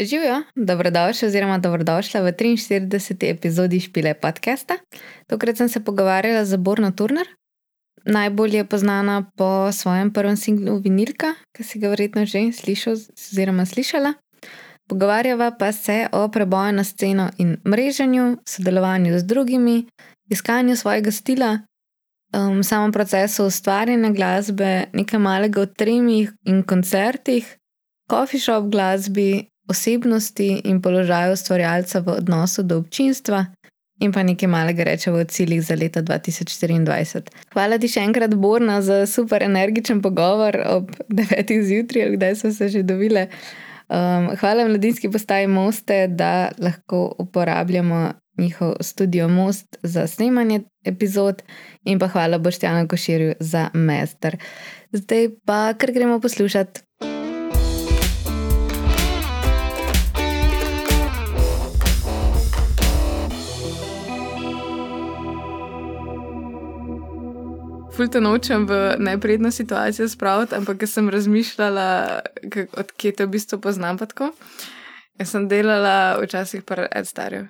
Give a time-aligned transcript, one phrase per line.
[0.00, 3.30] Živijo, dobrodošli oziroma dobrodošla v 43.
[3.30, 4.74] epizodi Špile podcasta.
[5.26, 7.26] Tokrat sem se pogovarjala z Borno Turner.
[8.04, 13.66] Najbolj je znana po svojem prvem singlu Vinilka, ki si ga verjetno že slišal oziroma
[13.66, 14.14] slišala.
[14.88, 19.86] Pogovarjava pa se o preboju na sceno in mreženju, sodelovanju z drugimi,
[20.30, 21.58] iskanju svojega stila,
[22.32, 27.56] um, samem procesu ustvarjanja glasbe, nekaj malega o tremih in koncertih,
[28.10, 33.46] coffee shop glasbi, osebnosti in položaju ustvarjalca v odnosu do občinstva.
[34.00, 37.20] In pa nekaj malega rečemo o ciljih za leto 2024.
[37.52, 41.52] Hvala ti še enkrat, Borna, za super energičen pogovor ob 9.
[41.68, 43.28] zjutraj, kdaj smo se že dobile.
[43.90, 51.42] Um, hvala mladinski postaji Moste, da lahko uporabljamo njihov studio Most za snemanje epizod,
[51.84, 54.36] in pa hvala Boštjanu Koširju za mester.
[54.92, 56.80] Zdaj pa, ker gremo poslušati.
[68.00, 72.20] Fulte nočem v neprijetno situacijo spraviti, ampak sem razmišljala,
[72.72, 73.98] odkje te v bistvu poznam.
[75.20, 77.42] Jaz sem delala včasih pri Ed Starju.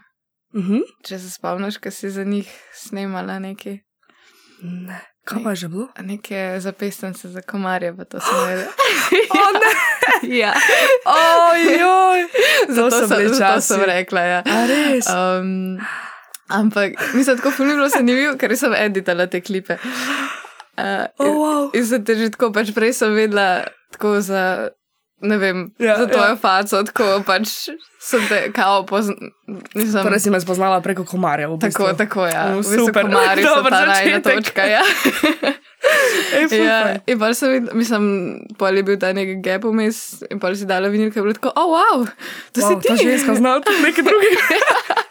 [0.55, 0.83] Uh -huh.
[1.07, 3.79] Če se spomniš, kaj si za njih snemala nekaj.
[4.63, 5.01] Ne.
[5.25, 5.89] Kaj pa je že bilo?
[6.01, 8.73] Neke zapestnice za komarje, pa to sem vedela.
[9.31, 9.71] oh, ne!
[10.43, 10.55] ja.
[11.07, 12.27] Ojoj!
[12.77, 14.21] Zato, zato, sem, zato sem rekla.
[14.21, 14.43] Ja.
[14.47, 15.07] A res?
[15.07, 15.79] Um,
[16.49, 19.77] ampak mislim, tako funivno se ni bil, ker sem editala te klipe.
[20.81, 21.63] Uh, oh, wow.
[21.73, 24.71] In se te že tako, pač prej sem vedela tako za
[25.21, 26.37] ne vem, Ja, za tvojo ja.
[26.39, 27.69] faco, tako pač
[28.01, 29.29] sem te kao poznala.
[29.75, 31.51] Torej si me spoznala preko komarjev.
[31.51, 31.99] v Tako, bistvu.
[31.99, 32.45] tako, ja.
[32.47, 33.03] Mm, V bistvu super.
[33.05, 34.81] komarji so Dober ta najna točka, ja.
[36.33, 38.03] Ej, Ja, in pa sem, vid- mislim,
[38.55, 41.33] pol je bil ta nek gap vmes, in pa si dala vinil, ki je bilo
[41.35, 41.97] tako, oh, wow,
[42.53, 42.87] to Wow, si ti.
[42.87, 44.41] ta ženska zna tudi nekaj drugega.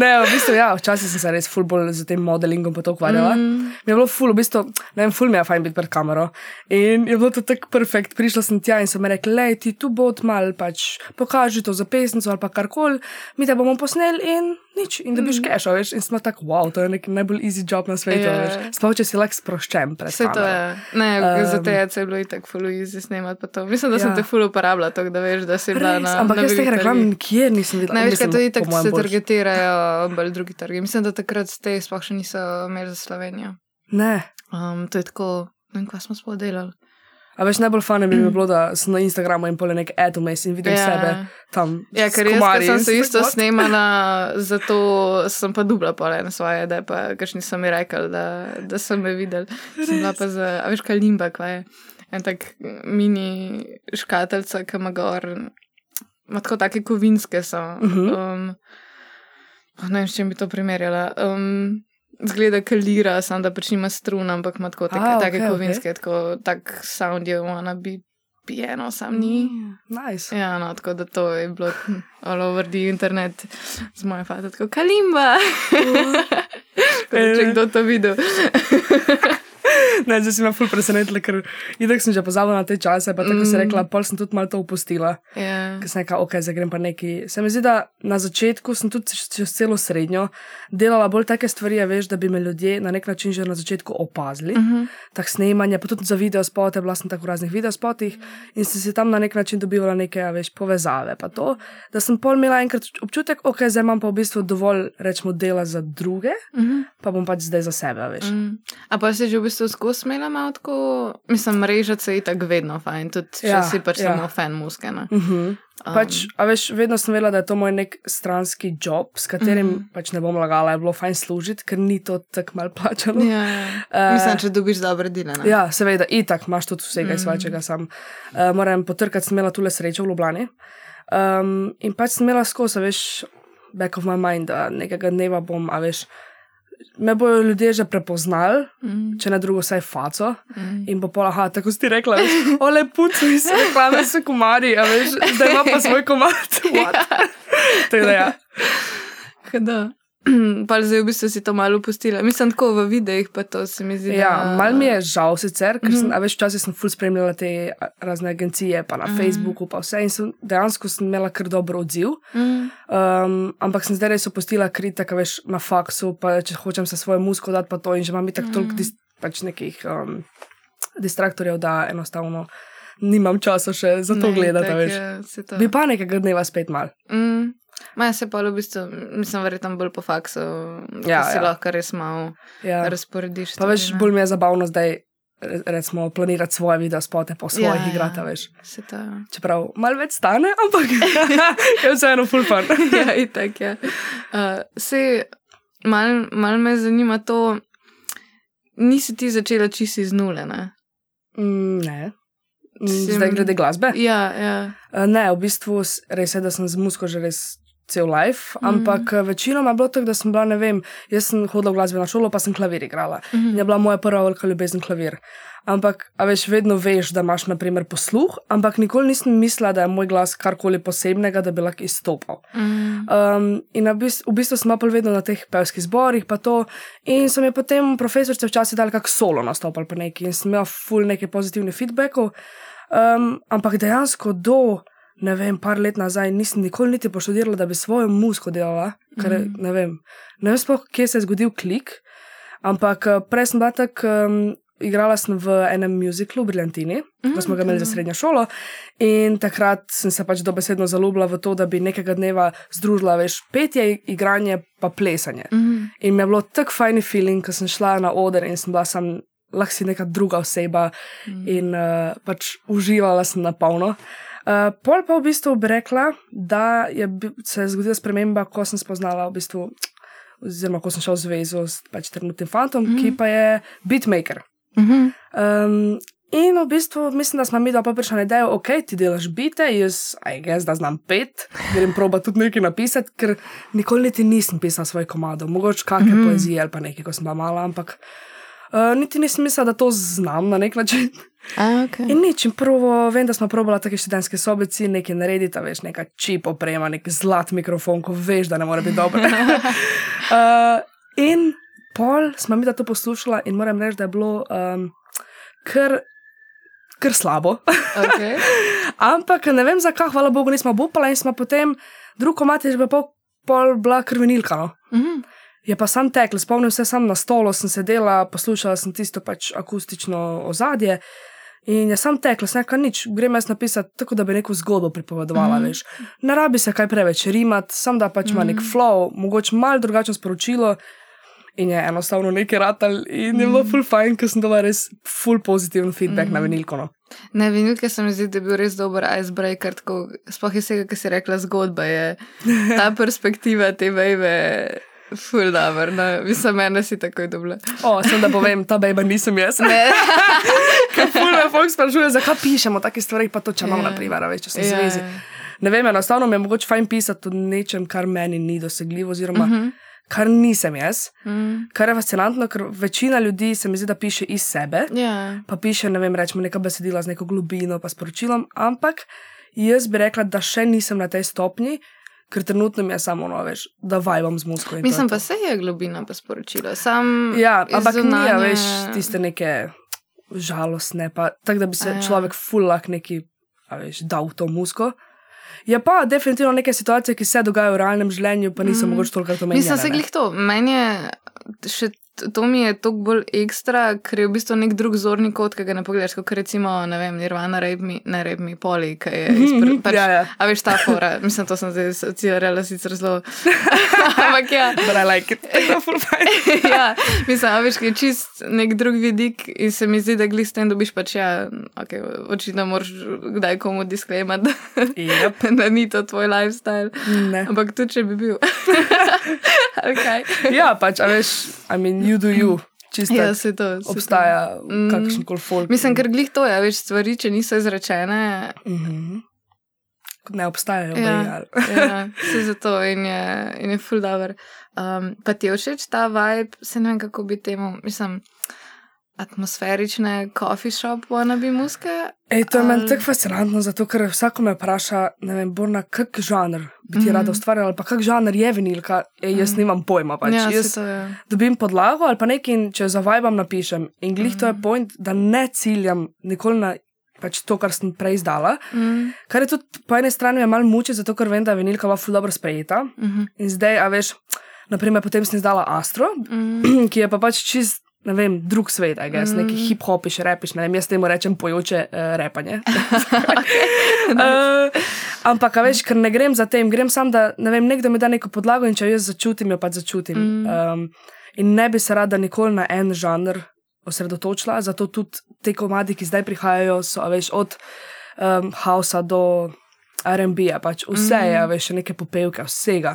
[0.00, 2.94] ne, v bistvu, ja, včasih sem se res ful bolj z tem modelingom pa to
[2.96, 3.36] ukvarjala.
[3.38, 3.74] Mm.
[3.86, 4.64] Mi je bilo ful, v bistvu,
[4.98, 6.30] ne vem, ful mi je fajn biti pred kamero.
[6.68, 8.16] In je bilo to tako perfekt.
[8.18, 11.74] Prišla sem tja in so mi rekli, lej, ti tu bo mal, pač pokaži to
[11.76, 12.98] za pesnico ali pa karkoli,
[13.36, 15.00] mi te bomo posneli in nič.
[15.04, 15.44] In dobiš mm.
[15.46, 15.92] cash, a veš.
[15.92, 18.32] In smo tako, wow, to je nek najbolj easy job na svetu, Ja.
[18.32, 18.42] yeah.
[18.46, 18.76] veš.
[18.78, 20.60] Sploh, če si lahko sproščen pred Vse to je.
[21.00, 23.66] Ne, um, za Um, te je bilo itak ful easy snemati pa to.
[23.66, 24.16] Mislim, da sem Ja.
[24.16, 26.20] te ful uporabljala, tako da veš, da si bila Res, na.
[26.20, 28.00] ampak na jaz teh reklam nikjer nisem videla.
[28.00, 30.80] Ne, veš, kaj to itak po mojem se targetirajo bolj drugi trgi.
[30.80, 32.38] Mislim, da takrat te sploh še niso
[32.68, 33.56] imeli za Slovenijo.
[33.92, 34.22] Ne.
[34.52, 36.72] Um, to je tako, ne vem, kaj smo sploh delali.
[37.40, 40.18] A veš, najbolj fajn bi mi bilo, da sem na Instagramu in pole nek ad
[40.20, 40.78] vmes in vidim Ja.
[40.78, 40.90] yeah.
[40.92, 41.12] sebe
[41.54, 41.76] tam.
[41.96, 43.84] Ja, ker jaz, sem se sem isto snemala,
[44.50, 48.24] zato sem pa dubla pole na svoje, da pa kakšni so mi rekli, da,
[48.60, 49.48] da so me videli.
[49.78, 51.64] Sem bila pa za, a veš, kaj limba, kaj je.
[52.10, 52.44] En tak
[52.84, 53.64] mini
[53.94, 55.26] škateljca, ki ima gor,
[56.28, 57.62] ima tako take kovinske so.
[57.80, 58.08] Mhm.
[58.14, 58.48] Um,
[59.88, 61.12] ne vem, s čim bi to primerjala.
[61.16, 61.84] Um,
[62.26, 65.40] Zgleda, da lira, samo da pač nima strun, ampak ima tako take, A, take okej,
[65.40, 65.50] okej.
[65.50, 68.00] kovinske, tako tak sound je, ona bi
[68.46, 69.44] pijeno, sam ni.
[69.44, 70.36] Mm, Nice.
[70.38, 71.72] Ja, no, tako da to je bilo
[72.20, 73.46] all over the internet
[73.94, 75.36] z moje fate, tako kalimba.
[77.10, 78.14] Tako da Če kdo to videl.
[80.06, 81.42] Ne, zdaj si me ful presenetila, ker
[81.78, 83.48] itak sem že pozabila na te čase, pa tako mm.
[83.50, 85.16] si rekla, pol sem tudi malo to opustila.
[85.36, 85.78] Ja.
[85.80, 87.28] Ker sem rekla, ok, zdaj grem pa neki.
[87.28, 90.28] Se mi zdi, da na začetku sem tudi čez- celo srednjo
[90.70, 93.94] delala bolj take stvari, veš, da bi me ljudje na nek način že na začetku
[93.98, 94.54] opazili.
[94.54, 94.86] Uh -huh.
[95.12, 98.18] Tak snemanje, pa tudi za video spote, bila sem tako v raznih video spotih
[98.54, 101.16] in sem si tam na nek način dobivala neke, veš, povezave.
[101.16, 101.56] Pa to,
[101.92, 105.64] da sem pol imela enkrat občutek, ok, zdaj imam pa v bistvu dovolj, rečemo, dela
[105.64, 106.84] za druge, Uh -huh.
[107.02, 108.30] pa bom pač zdaj za sebe, veš.
[108.30, 108.58] Mm.
[108.88, 110.74] A pa si že v bistvu skozi smela malo tako,
[111.26, 114.12] mislim, mrežati se je tako vedno fajn, tudi če Ja, si pač ja.
[114.12, 114.90] samo fan muske.
[114.90, 115.08] ne.
[115.10, 115.56] Uh -huh.
[115.80, 119.26] Um, Pač, a veš, vedno sem vedela, da je to moj nek stranski job, s
[119.26, 119.78] katerim mm Mhm.
[119.78, 119.92] -hmm.
[119.94, 123.24] pač ne bom lagala, je bilo fajn služiti, ker ni to tako mal plačano.
[123.24, 123.66] Ja, ja.
[123.90, 125.32] Eh, Mislim, če dobiš dobre dele.
[125.34, 125.50] ne.
[125.50, 127.14] Ja, seveda, itak imaš tudi vsega Mhm.
[127.14, 127.18] mm.
[127.18, 127.88] svojega sam.
[128.32, 130.48] Uh, moram potrkati, sem imela tule srečo v Ljubljani.
[131.10, 133.24] Um, in pač sem imela skozi, veš,
[133.72, 136.04] back of my mind, da nekega dneva bom, a veš,
[136.98, 139.18] me bojo ljudje že prepoznali, Mm.
[139.18, 140.34] če ne drugo, vsaj faco.
[140.56, 140.84] Mm.
[140.88, 142.30] In bo pa, aha, tako si ti rekla, veš,
[142.60, 146.32] ole puci, se reklame so komarji, a veš, zdaj ima pa svoj komad.
[146.72, 146.96] What?
[147.90, 148.32] Tako da ja.
[149.52, 149.90] Da.
[150.68, 152.20] Pa zdaj v bistvu si to malo upustila.
[152.22, 154.12] Mislim, tako v videih pa to se mi zdi.
[154.12, 156.12] Ja, da- mal mi je žal sicer, ker sem, Mhm.
[156.12, 159.16] a veš, včasih sem ful spremljala te razne agencije, pa na Mhm.
[159.16, 162.08] Facebooku, pa vse in sem dejansko sem imela kar dober odziv.
[162.34, 162.68] Mm.
[162.86, 167.18] Um, ampak sem zdaj res opustila kritika, veš, na faksu, pa če hočem se svojo
[167.18, 168.54] muziko dati, pa to in že imam tako Mhm.
[168.54, 170.24] toliko dis, pač nekih um,
[170.96, 172.46] distraktorjev, da enostavno
[173.00, 174.68] nimam časa še za to Ne, gledati.
[174.68, 174.92] veš.
[175.32, 175.56] je, to.
[175.56, 176.88] Bi pa nekega dneva spet mal.
[177.10, 177.54] Mm.
[177.96, 180.40] Ma se pa v bistvu, mislim, verjetno bolj po faksu,
[181.00, 181.42] Ja, ja, si ja.
[181.42, 182.32] lahko res malo
[182.62, 182.88] Ja.
[182.88, 183.56] razporediš.
[183.56, 183.98] Pa veš, stvari, ne.
[183.98, 184.96] bolj mi je zabavno zdaj.
[185.40, 187.90] re- Recimo, planirati svoje video spote po svojih Ja, ja, ja.
[187.90, 188.48] igrata, veš.
[188.62, 188.96] Se to.
[189.30, 190.90] Čeprav malo več stane, ampak
[191.84, 192.64] je vseeno full fun.
[192.98, 193.76] ja, itak je.
[194.32, 194.38] Uh,
[194.76, 195.24] se,
[195.84, 197.56] mal, mal me zanima to,
[198.76, 200.70] nisi ti začela čisi z nule, ne?
[201.38, 202.12] Mm, ne.
[202.80, 202.86] Mm,
[203.16, 203.92] Zdaj glede glasbe.
[203.94, 204.72] Ja, ja.
[204.92, 207.58] Eh, Ne, v bistvu res je, da sem z muziko že res
[207.90, 208.66] cel life, Mhm.
[208.68, 209.26] ampak mm.
[209.26, 212.30] večinoma je bilo tako, da sem bila, ne vem, jaz sem hodila v glasbeno šolo,
[212.30, 213.20] pa sem klavir igrala.
[213.34, 213.48] Mhm.
[213.50, 215.18] In je bila moja prva velika ljubezen klavir.
[215.66, 219.82] Ampak, a veš, vedno veš, da imaš, na primer, posluh, ampak nikoli nisem mislila, da
[219.82, 222.40] je moj glas karkoli posebnega, da bi lahko izstopal.
[222.54, 223.04] Mm.
[223.10, 226.64] Um, in v bistvu, v bistvu sem pa vedno na teh pevskih zborih, pa to.
[227.04, 230.64] In so mi potem profesorice včasih dali kak solo nastopal pa neki in sem imel
[230.64, 232.30] full neke pozitivne feedbackov.
[232.90, 234.82] Um, ampak dejansko do,
[235.22, 239.30] ne vem, par let nazaj nisem nikoli niti poštudirala, da bi svojo muziko delala, ker
[239.32, 239.42] Mhm.
[239.42, 239.62] mm.
[239.62, 239.98] ne vem.
[240.42, 241.90] Ne vem sploh, kje se je zgodil klik,
[242.62, 244.04] ampak eh, prej sem bila tak.
[244.04, 247.92] Um, Igrala sem v enem muziklu Briljantini, Mm, ko smo ga imeli za prav.
[247.92, 248.46] srednjo šolo,
[248.98, 253.42] in takrat sem se pač dobesedno zaljubila v to, da bi nekega dneva združila veš,
[253.52, 255.44] petje, igranje pa plesanje.
[255.52, 255.84] Mm.
[256.00, 258.84] In mi je bilo tako fajni feeling, ko sem šla na oder in sem bila
[258.84, 259.20] sam,
[259.52, 260.90] lahko si neka druga oseba
[261.26, 261.48] Mm.
[261.48, 263.94] in uh, pač uživala sem na polno.
[264.46, 267.06] Uh, pol pa v bistvu bi rekla, da je
[267.44, 269.70] se je zgodila sprememba, ko sem spoznala v bistvu,
[270.42, 273.00] oziroma ko sem šla v zvezo s pač trenutnim fantom, mm -hmm.
[273.02, 274.40] ki pa je beatmaker.
[274.78, 275.12] Mhm.
[275.36, 275.98] Um,
[276.32, 279.28] in v bistvu mislim, da smo mi dva pa prišli na idejo, ok, ti delaš
[279.28, 283.34] bite, jaz, aj jaz, da znam pet, grem proba tudi nekaj napisati, ker
[283.72, 286.20] nikoli niti nisem pisala svojih komadov, mogoče kakšne mm Mhm.
[286.20, 286.28] -hmm.
[286.30, 287.98] poezije ali pa nekaj, ko sem bila mala, ampak
[288.72, 291.10] uh, niti nisem mislila, da to znam na nek način.
[291.56, 292.10] A, okay.
[292.10, 295.82] In nič, in prvo vem, da smo probali take študentske sobici, nekaj narediti, a veš,
[295.82, 299.22] neka čip oprema, nek zlat mikrofon, ko veš, da ne more biti dobro.
[299.24, 300.84] uh,
[301.30, 301.52] in
[301.96, 304.90] pol smo mi da to poslušala in moram reči, da je bilo um,
[305.64, 305.98] kar,
[306.98, 307.56] kar slabo.
[307.96, 308.36] okay.
[309.14, 311.74] Ampak ne vem zakaj, hvala Bogu, nismo bupala in smo potem,
[312.16, 313.08] drugo mati že bila pol,
[313.46, 314.56] pol bila krvenilka.
[314.56, 314.70] No?
[314.92, 315.22] Mhm.
[315.66, 319.52] Je pa sam tekel, spomnim se sam na stolu, sem sedela, poslušala sem tisto pač
[319.56, 321.00] akustično ozadje.
[321.66, 324.90] In je sam tekla, sem rekla, nič, grem jaz napisati tako, da bi neko zgodbo
[324.90, 325.64] pripovedovala, mm Mhm.
[325.64, 325.68] -hmm.
[325.68, 325.84] veš.
[326.22, 328.54] Ne rabi se kaj preveč rimati, sam da pač ima mm -hmm.
[328.54, 330.76] nek flow, mogoče malo drugačno sporočilo.
[331.56, 334.88] In je enostavno nekaj ratal, in je bilo full fajn, ker sem dobila res
[335.22, 336.34] full pozitiven feedback mm -hmm.
[336.34, 336.76] na vinilko.
[336.76, 336.88] No.
[337.32, 340.86] Ne, vinilke se mi zdi, da je bil res dober icebreaker, tako sploh iz tega,
[340.86, 342.16] kar si rekla, zgodba je
[342.78, 344.66] ta perspektiva te bejbe.
[345.12, 347.56] Ful dobro, no, mislim, mene si takoj dobila.
[347.82, 349.58] O, sem da povem, ta bejba nisem jaz.
[349.60, 349.90] Ne.
[351.12, 353.90] Ful me folk sprašuje, zakaj pišemo take stvari, pa to če imam, Ja.
[353.90, 354.98] na primer, a veš, če sem v Ja, zvezi.
[354.98, 355.20] ja.
[355.60, 359.44] Ne vem, enostavno mi je mogoče fajn pisati o nečem, kar meni ni dosegljivo, oziroma
[359.44, 359.56] uh Mhm.
[359.58, 359.70] -huh.
[360.08, 361.08] kar nisem jaz.
[361.24, 361.68] Mm.
[361.72, 365.40] Kar je fascinantno, ker večina ljudi se mi zdi, da piše iz sebe, Ja.
[365.46, 368.94] pa piše, ne vem, rečemo neka besedila z neko globino, pa sporočilom, ampak
[369.54, 371.78] jaz bi rekla, da še nisem na tej stopnji,
[372.30, 374.70] ker trenutno je samo ono, veš, da vajbam z muziko.
[374.70, 375.14] to Mislim to.
[375.14, 376.74] pa se je globina pa sporočila.
[376.74, 378.24] Sam Ja, ampak zunanje...
[378.24, 378.60] ni, a veš,
[378.94, 379.70] tiste neke
[380.30, 382.02] žalostne, tako, da bi se A ja.
[382.02, 383.20] človek fulak neki,
[383.68, 384.92] a veš, dal v to muziko.
[385.66, 388.90] Je pa definitivno neke situacije, ki se dogajajo v realnem življenju, pa niso Mm.
[388.90, 389.54] mogoče toliko omenjene.
[389.56, 390.30] Mislim, se glih to.
[390.30, 391.10] Meni je
[391.68, 391.90] še
[392.34, 395.64] to mi je toliko bolj ekstra, ker je v bistvu nek drug zorni kot, ki
[395.64, 399.72] ga ne pogledaš, kot recimo, ne vem, Nirvana, Rape Ne Me Poli, ki je izpr...
[399.84, 400.22] pač, Ja, ja.
[400.38, 403.20] A veš, ta fora, mislim, to sem zdaj asociirala sicer zelo.
[404.24, 404.72] Ampak ja.
[404.76, 405.46] But I like it.
[406.64, 406.94] Ja,
[407.28, 410.48] mislim, a veš, ki je čist nek drug vidik in se mi zdi, da glih
[410.48, 412.92] s tem dobiš pač, ja, okay, očitno moraš
[413.36, 414.54] kdaj komu disklemat, da,
[414.96, 415.46] Yep.
[415.56, 416.90] da ni to tvoj lifestyle.
[417.32, 417.46] Ne.
[417.48, 418.38] Ampak tudi, če bi bil.
[419.90, 420.24] okay.
[420.52, 421.30] Ja, pač, a veš,
[421.70, 422.58] I mean, you do you.
[422.92, 423.80] Čisto Ja, se to.
[423.82, 424.90] se obstaja Mm.
[424.90, 425.70] kakšen koli folk.
[425.70, 428.52] Mislim, ker glih to je, veš, stvari, če niso izrečene.
[428.66, 429.20] Mm -hmm.
[430.30, 431.10] Ne obstajajo, Ja.
[431.76, 431.84] ja.
[431.86, 434.34] ja, se zato in je, in je full dobro.
[434.76, 438.20] Um, pa ti je všeč ta vibe, se ne vem, kako bi temu, mislim,
[439.20, 441.88] atmosferične coffee shop wannabe muske.
[442.28, 445.82] Ej, to je meni Ali- tako fascinantno, zato ker vsako me vpraša, ne vem, Borna,
[445.84, 447.08] kak žanr bi ti Mhm.
[447.08, 447.14] mm.
[447.14, 449.02] rada ustvarjala, ali pa kak žanr je vinilka.
[449.20, 449.58] Ej, jaz Mhm.
[449.58, 450.16] nimam pojma.
[450.16, 450.32] Pač.
[450.32, 451.16] ja, jaz to je.
[451.28, 453.88] dobim podlago ali pa nekaj, in če zavajam, napišem.
[454.00, 454.62] In glih to je Mhm.
[454.62, 456.74] point, da ne ciljam nikoli na
[457.20, 458.56] pač to, kar sem prej izdala.
[458.72, 461.84] Mm, Kar je tudi po eni strani malo muči, zato ker vem, da je vinilka
[461.84, 462.84] bila ful dobro sprejeta.
[462.96, 464.14] mhm, In zdaj, a veš,
[464.70, 468.98] naprimer, potem sem izdala Astro, mm, ki je pa pač čist ne vem, drug svet,
[468.98, 469.44] aj gess, mm.
[469.44, 472.58] neki hip-hopiš, repiš, ne vem, jaz temu rečem pojoče uh, repanje.
[474.16, 474.82] uh,
[475.30, 478.02] ampak, a veš, ker ne grem za tem, grem sam, da ne vem, nekdo mi
[478.02, 480.18] da neko podlago in če jaz začutim, jo pač začutim.
[480.18, 480.44] Mm.
[480.50, 483.38] Um, in ne bi se rada nikoli na en žanr
[483.86, 487.56] osredotočila, zato tudi te komadi, ki zdaj prihajajo, so, a veš, od
[488.18, 489.52] um, Hausa do.
[490.00, 491.50] RB, pač vse je, mm.
[491.50, 492.94] veš, neke popevke, vsega.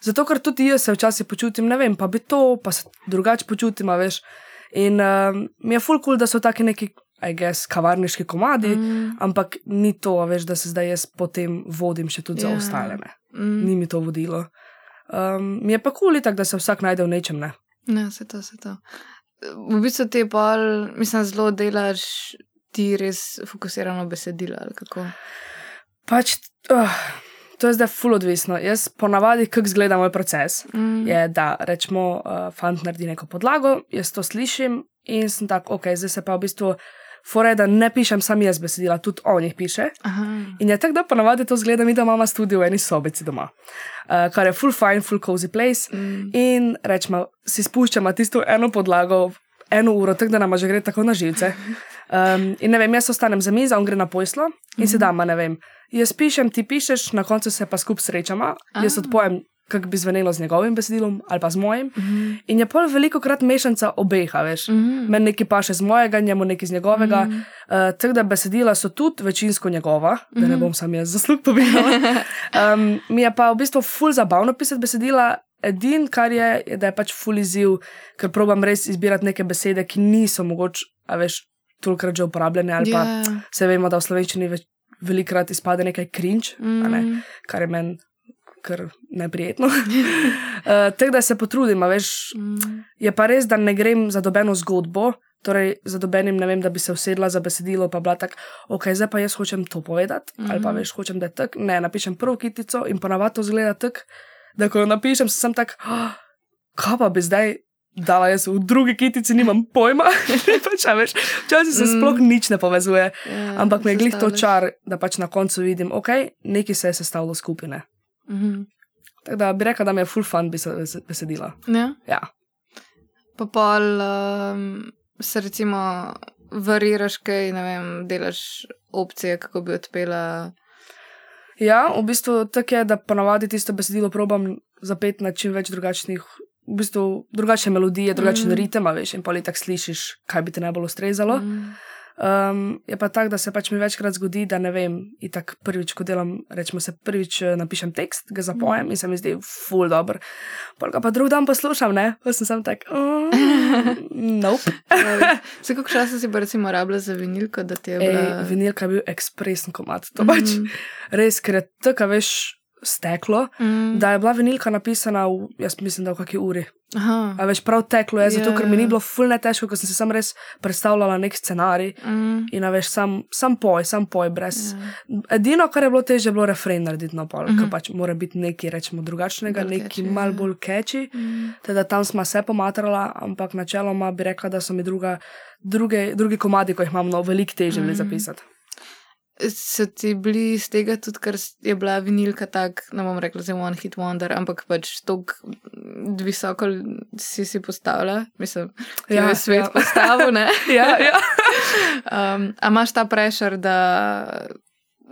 [0.00, 3.44] Zato, ker tudi jaz se včasih počutim, ne vem, pa bi to, pa se drugače
[3.44, 4.22] počutim, veš.
[4.76, 6.90] In um, mi je full cool, da so taki neki,
[7.24, 9.16] I guess, kavarniški komadi, mm.
[9.24, 12.52] ampak ni to, veš, da se zdaj jaz potem vodim še tudi yeah.
[12.52, 12.60] za ja.
[12.60, 12.98] ostale.
[13.32, 13.60] Mm.
[13.64, 14.44] Ni mi to vodilo.
[15.06, 17.54] Um, mi je pa kul, cool, tako da se vsak najde v nečem, ne.
[17.86, 18.76] Ne, se to, se to
[19.42, 20.56] v bistvu ti pa,
[20.96, 22.02] mislim, zelo delaš
[22.72, 24.58] ti res fokusirano besedilo.
[26.06, 26.36] Pač,
[26.72, 26.98] uh,
[27.58, 28.58] to je zdaj full odvisno.
[28.58, 31.08] Jaz ponavadi, kako izgleda moj proces, mm.
[31.08, 35.86] je, da rečemo, uh, fant naredi neko podlago, jaz to slišim in sem tako, ok,
[35.94, 36.74] zdaj se pa v bistvu.
[37.26, 39.88] Fore, da ne pišem sam jaz besedila, tudi on jih piše.
[40.06, 40.24] Aha.
[40.60, 43.48] In je tako, da ponavadi to zgleda, mi da imamo studio v eni sobici doma,
[43.48, 45.90] uh, kar je full fine, full cozy place.
[45.96, 46.30] Mm.
[46.32, 49.32] In rečemo, si spuščamo tisto eno podlago,
[49.70, 51.52] eno uro, tako da nam že gre tako na živce.
[52.06, 55.24] Um, in ne vem, jaz ostanem za mizo, on gre na poslo in se dama,
[55.24, 55.58] ne vem.
[55.92, 60.32] Jaz pišem, ti pišeš, na koncu se pa skupaj srečamo, jaz odpojem kako bi zvenelo
[60.32, 61.86] z njegovim besedilom ali pa z mojim.
[61.86, 62.38] Mm -hmm.
[62.46, 64.68] In je pol veliko krat mešanca obeh, veš.
[64.68, 65.08] Mm -hmm.
[65.08, 67.24] Meni nekaj paše z mojega, njemu nekaj z njegovega.
[67.24, 67.90] Mm -hmm.
[67.90, 70.40] uh, tako da besedila so tudi večinsko njegova, mm -hmm.
[70.40, 70.60] da ne mhm.
[70.60, 71.84] bom sam jaz zaslug povedal.
[72.74, 75.36] um, mi je pa v bistvu ful zabavno pisati besedila.
[75.62, 77.68] Edin, kar je, je, da je pač ful izziv,
[78.16, 81.48] ker probam res izbirati neke besede, ki niso mogoče, a veš,
[81.80, 82.72] tolikrat že uporabljene.
[82.72, 82.92] Ali yeah.
[82.92, 83.40] pa ja.
[83.54, 84.50] se vemo, da v slovenščini
[85.00, 86.90] velikrat izpade nekaj cringe, mm.
[86.90, 87.00] ne,
[87.48, 87.98] kar je meni
[88.66, 89.66] kar neprijetno.
[89.66, 92.34] uh, Tako da se potrudim, veš.
[92.36, 92.82] Mm.
[92.98, 95.12] Je pa res, da ne grem za dobeno zgodbo,
[95.46, 98.34] torej za dobenim, ne vem, da bi se usedla za besedilo, pa bila tako,
[98.74, 100.50] ok, zdaj pa jaz hočem to povedati, mm -hmm.
[100.50, 100.78] ali pa mhm.
[100.78, 101.58] veš, hočem, da je tako.
[101.58, 104.00] Ne, napišem prvo kitico in ponavadi to zgleda tako,
[104.54, 106.10] da ko jo napišem, sem tak, oh,
[106.74, 107.56] kaj pa bi zdaj.
[107.96, 110.04] Dala jaz v drugi kitici, nimam pojma,
[110.66, 111.14] pač, veš,
[111.46, 111.92] včasih se mm.
[111.96, 113.08] sploh nič ne povezuje.
[113.08, 116.76] Yeah, ja, Ampak me je glih to čar, da pač na koncu vidim, ok, nekaj
[116.76, 117.82] se je sestavilo skupine.
[118.28, 118.64] Mm -hmm.
[119.24, 120.50] Tako da bi rekel, da mi je full fun
[121.08, 121.52] besedila.
[121.66, 121.94] Ja.
[122.06, 122.20] ja.
[123.36, 126.12] Pa pol um, se recimo
[126.50, 130.52] variraš kaj, ne vem, delaš opcije, kako bi odpela.
[131.58, 136.22] Ja, v bistvu tako je, da ponavadi tisto besedilo probam zapeti na čim več drugačnih.
[136.66, 138.56] V bistvu drugačne melodije, drugačen mm.
[138.58, 141.38] ritem, veš, in pa tako slišiš, kaj bi ti najbolj ustrezalo.
[141.38, 141.76] Mm.
[142.16, 145.58] Um, je pa tako, da se pač mi večkrat zgodi, da ne vem, in tako
[145.62, 149.34] prvič, ko delam, rečemo se prvič, eh, napišem tekst, ga zapojem in se mi zdi
[149.44, 150.18] full dobro.
[150.80, 153.28] Pa ga pa drug dan poslušam, ne, pa sem sam tak, oh,
[154.44, 154.72] nope.
[155.60, 158.48] Se kako časa si pa recimo rabila za vinilko, da ti je bilo?
[158.48, 160.72] Vinilka je bil ekspresen komat, to pač mm
[161.10, 163.98] res, ker je tako, veš steklo, mm.
[163.98, 166.64] da je bila vinilka napisana v, jaz mislim, da v kakšni uri.
[167.38, 168.56] A veš, prav teklo je, zato yeah.
[168.56, 168.88] ker mi ni ja.
[168.88, 170.30] bilo fulne težko, ker sem si sam res
[170.62, 172.54] predstavljala nek scenarij mm.
[172.54, 174.60] in veš, sam, sam poj, sam poj, brez.
[174.70, 174.94] Yeah.
[175.08, 175.20] Ja.
[175.36, 177.60] Edino, kar je bilo težje, je bilo refren narediti na pol, mm -hmm.
[177.64, 180.32] ker pač mora biti nekaj, rečemo, drugačnega, nekaj mal ja.
[180.32, 181.08] bolj keči.
[181.14, 181.52] Mm.
[181.62, 185.18] Teda tam smo se pomatrala, ampak načeloma bi rekla, da so mi druga,
[185.60, 187.94] druge, drugi komadi, ko jih imam, no, veliko težje mm.
[187.94, 188.42] zapisati.
[189.36, 193.66] So ti bili iz tega tudi, ker je bila vinilka tako, ne bom rekla, zelo
[193.68, 195.52] one hit wonder, ampak pač tako
[196.24, 196.70] visoko
[197.20, 198.70] si si postavila, mislim,
[199.12, 199.68] ja, je svet ja.
[199.74, 200.32] postavil.
[200.78, 201.20] ja, ja.
[202.16, 203.76] um, a imaš ta prešer, da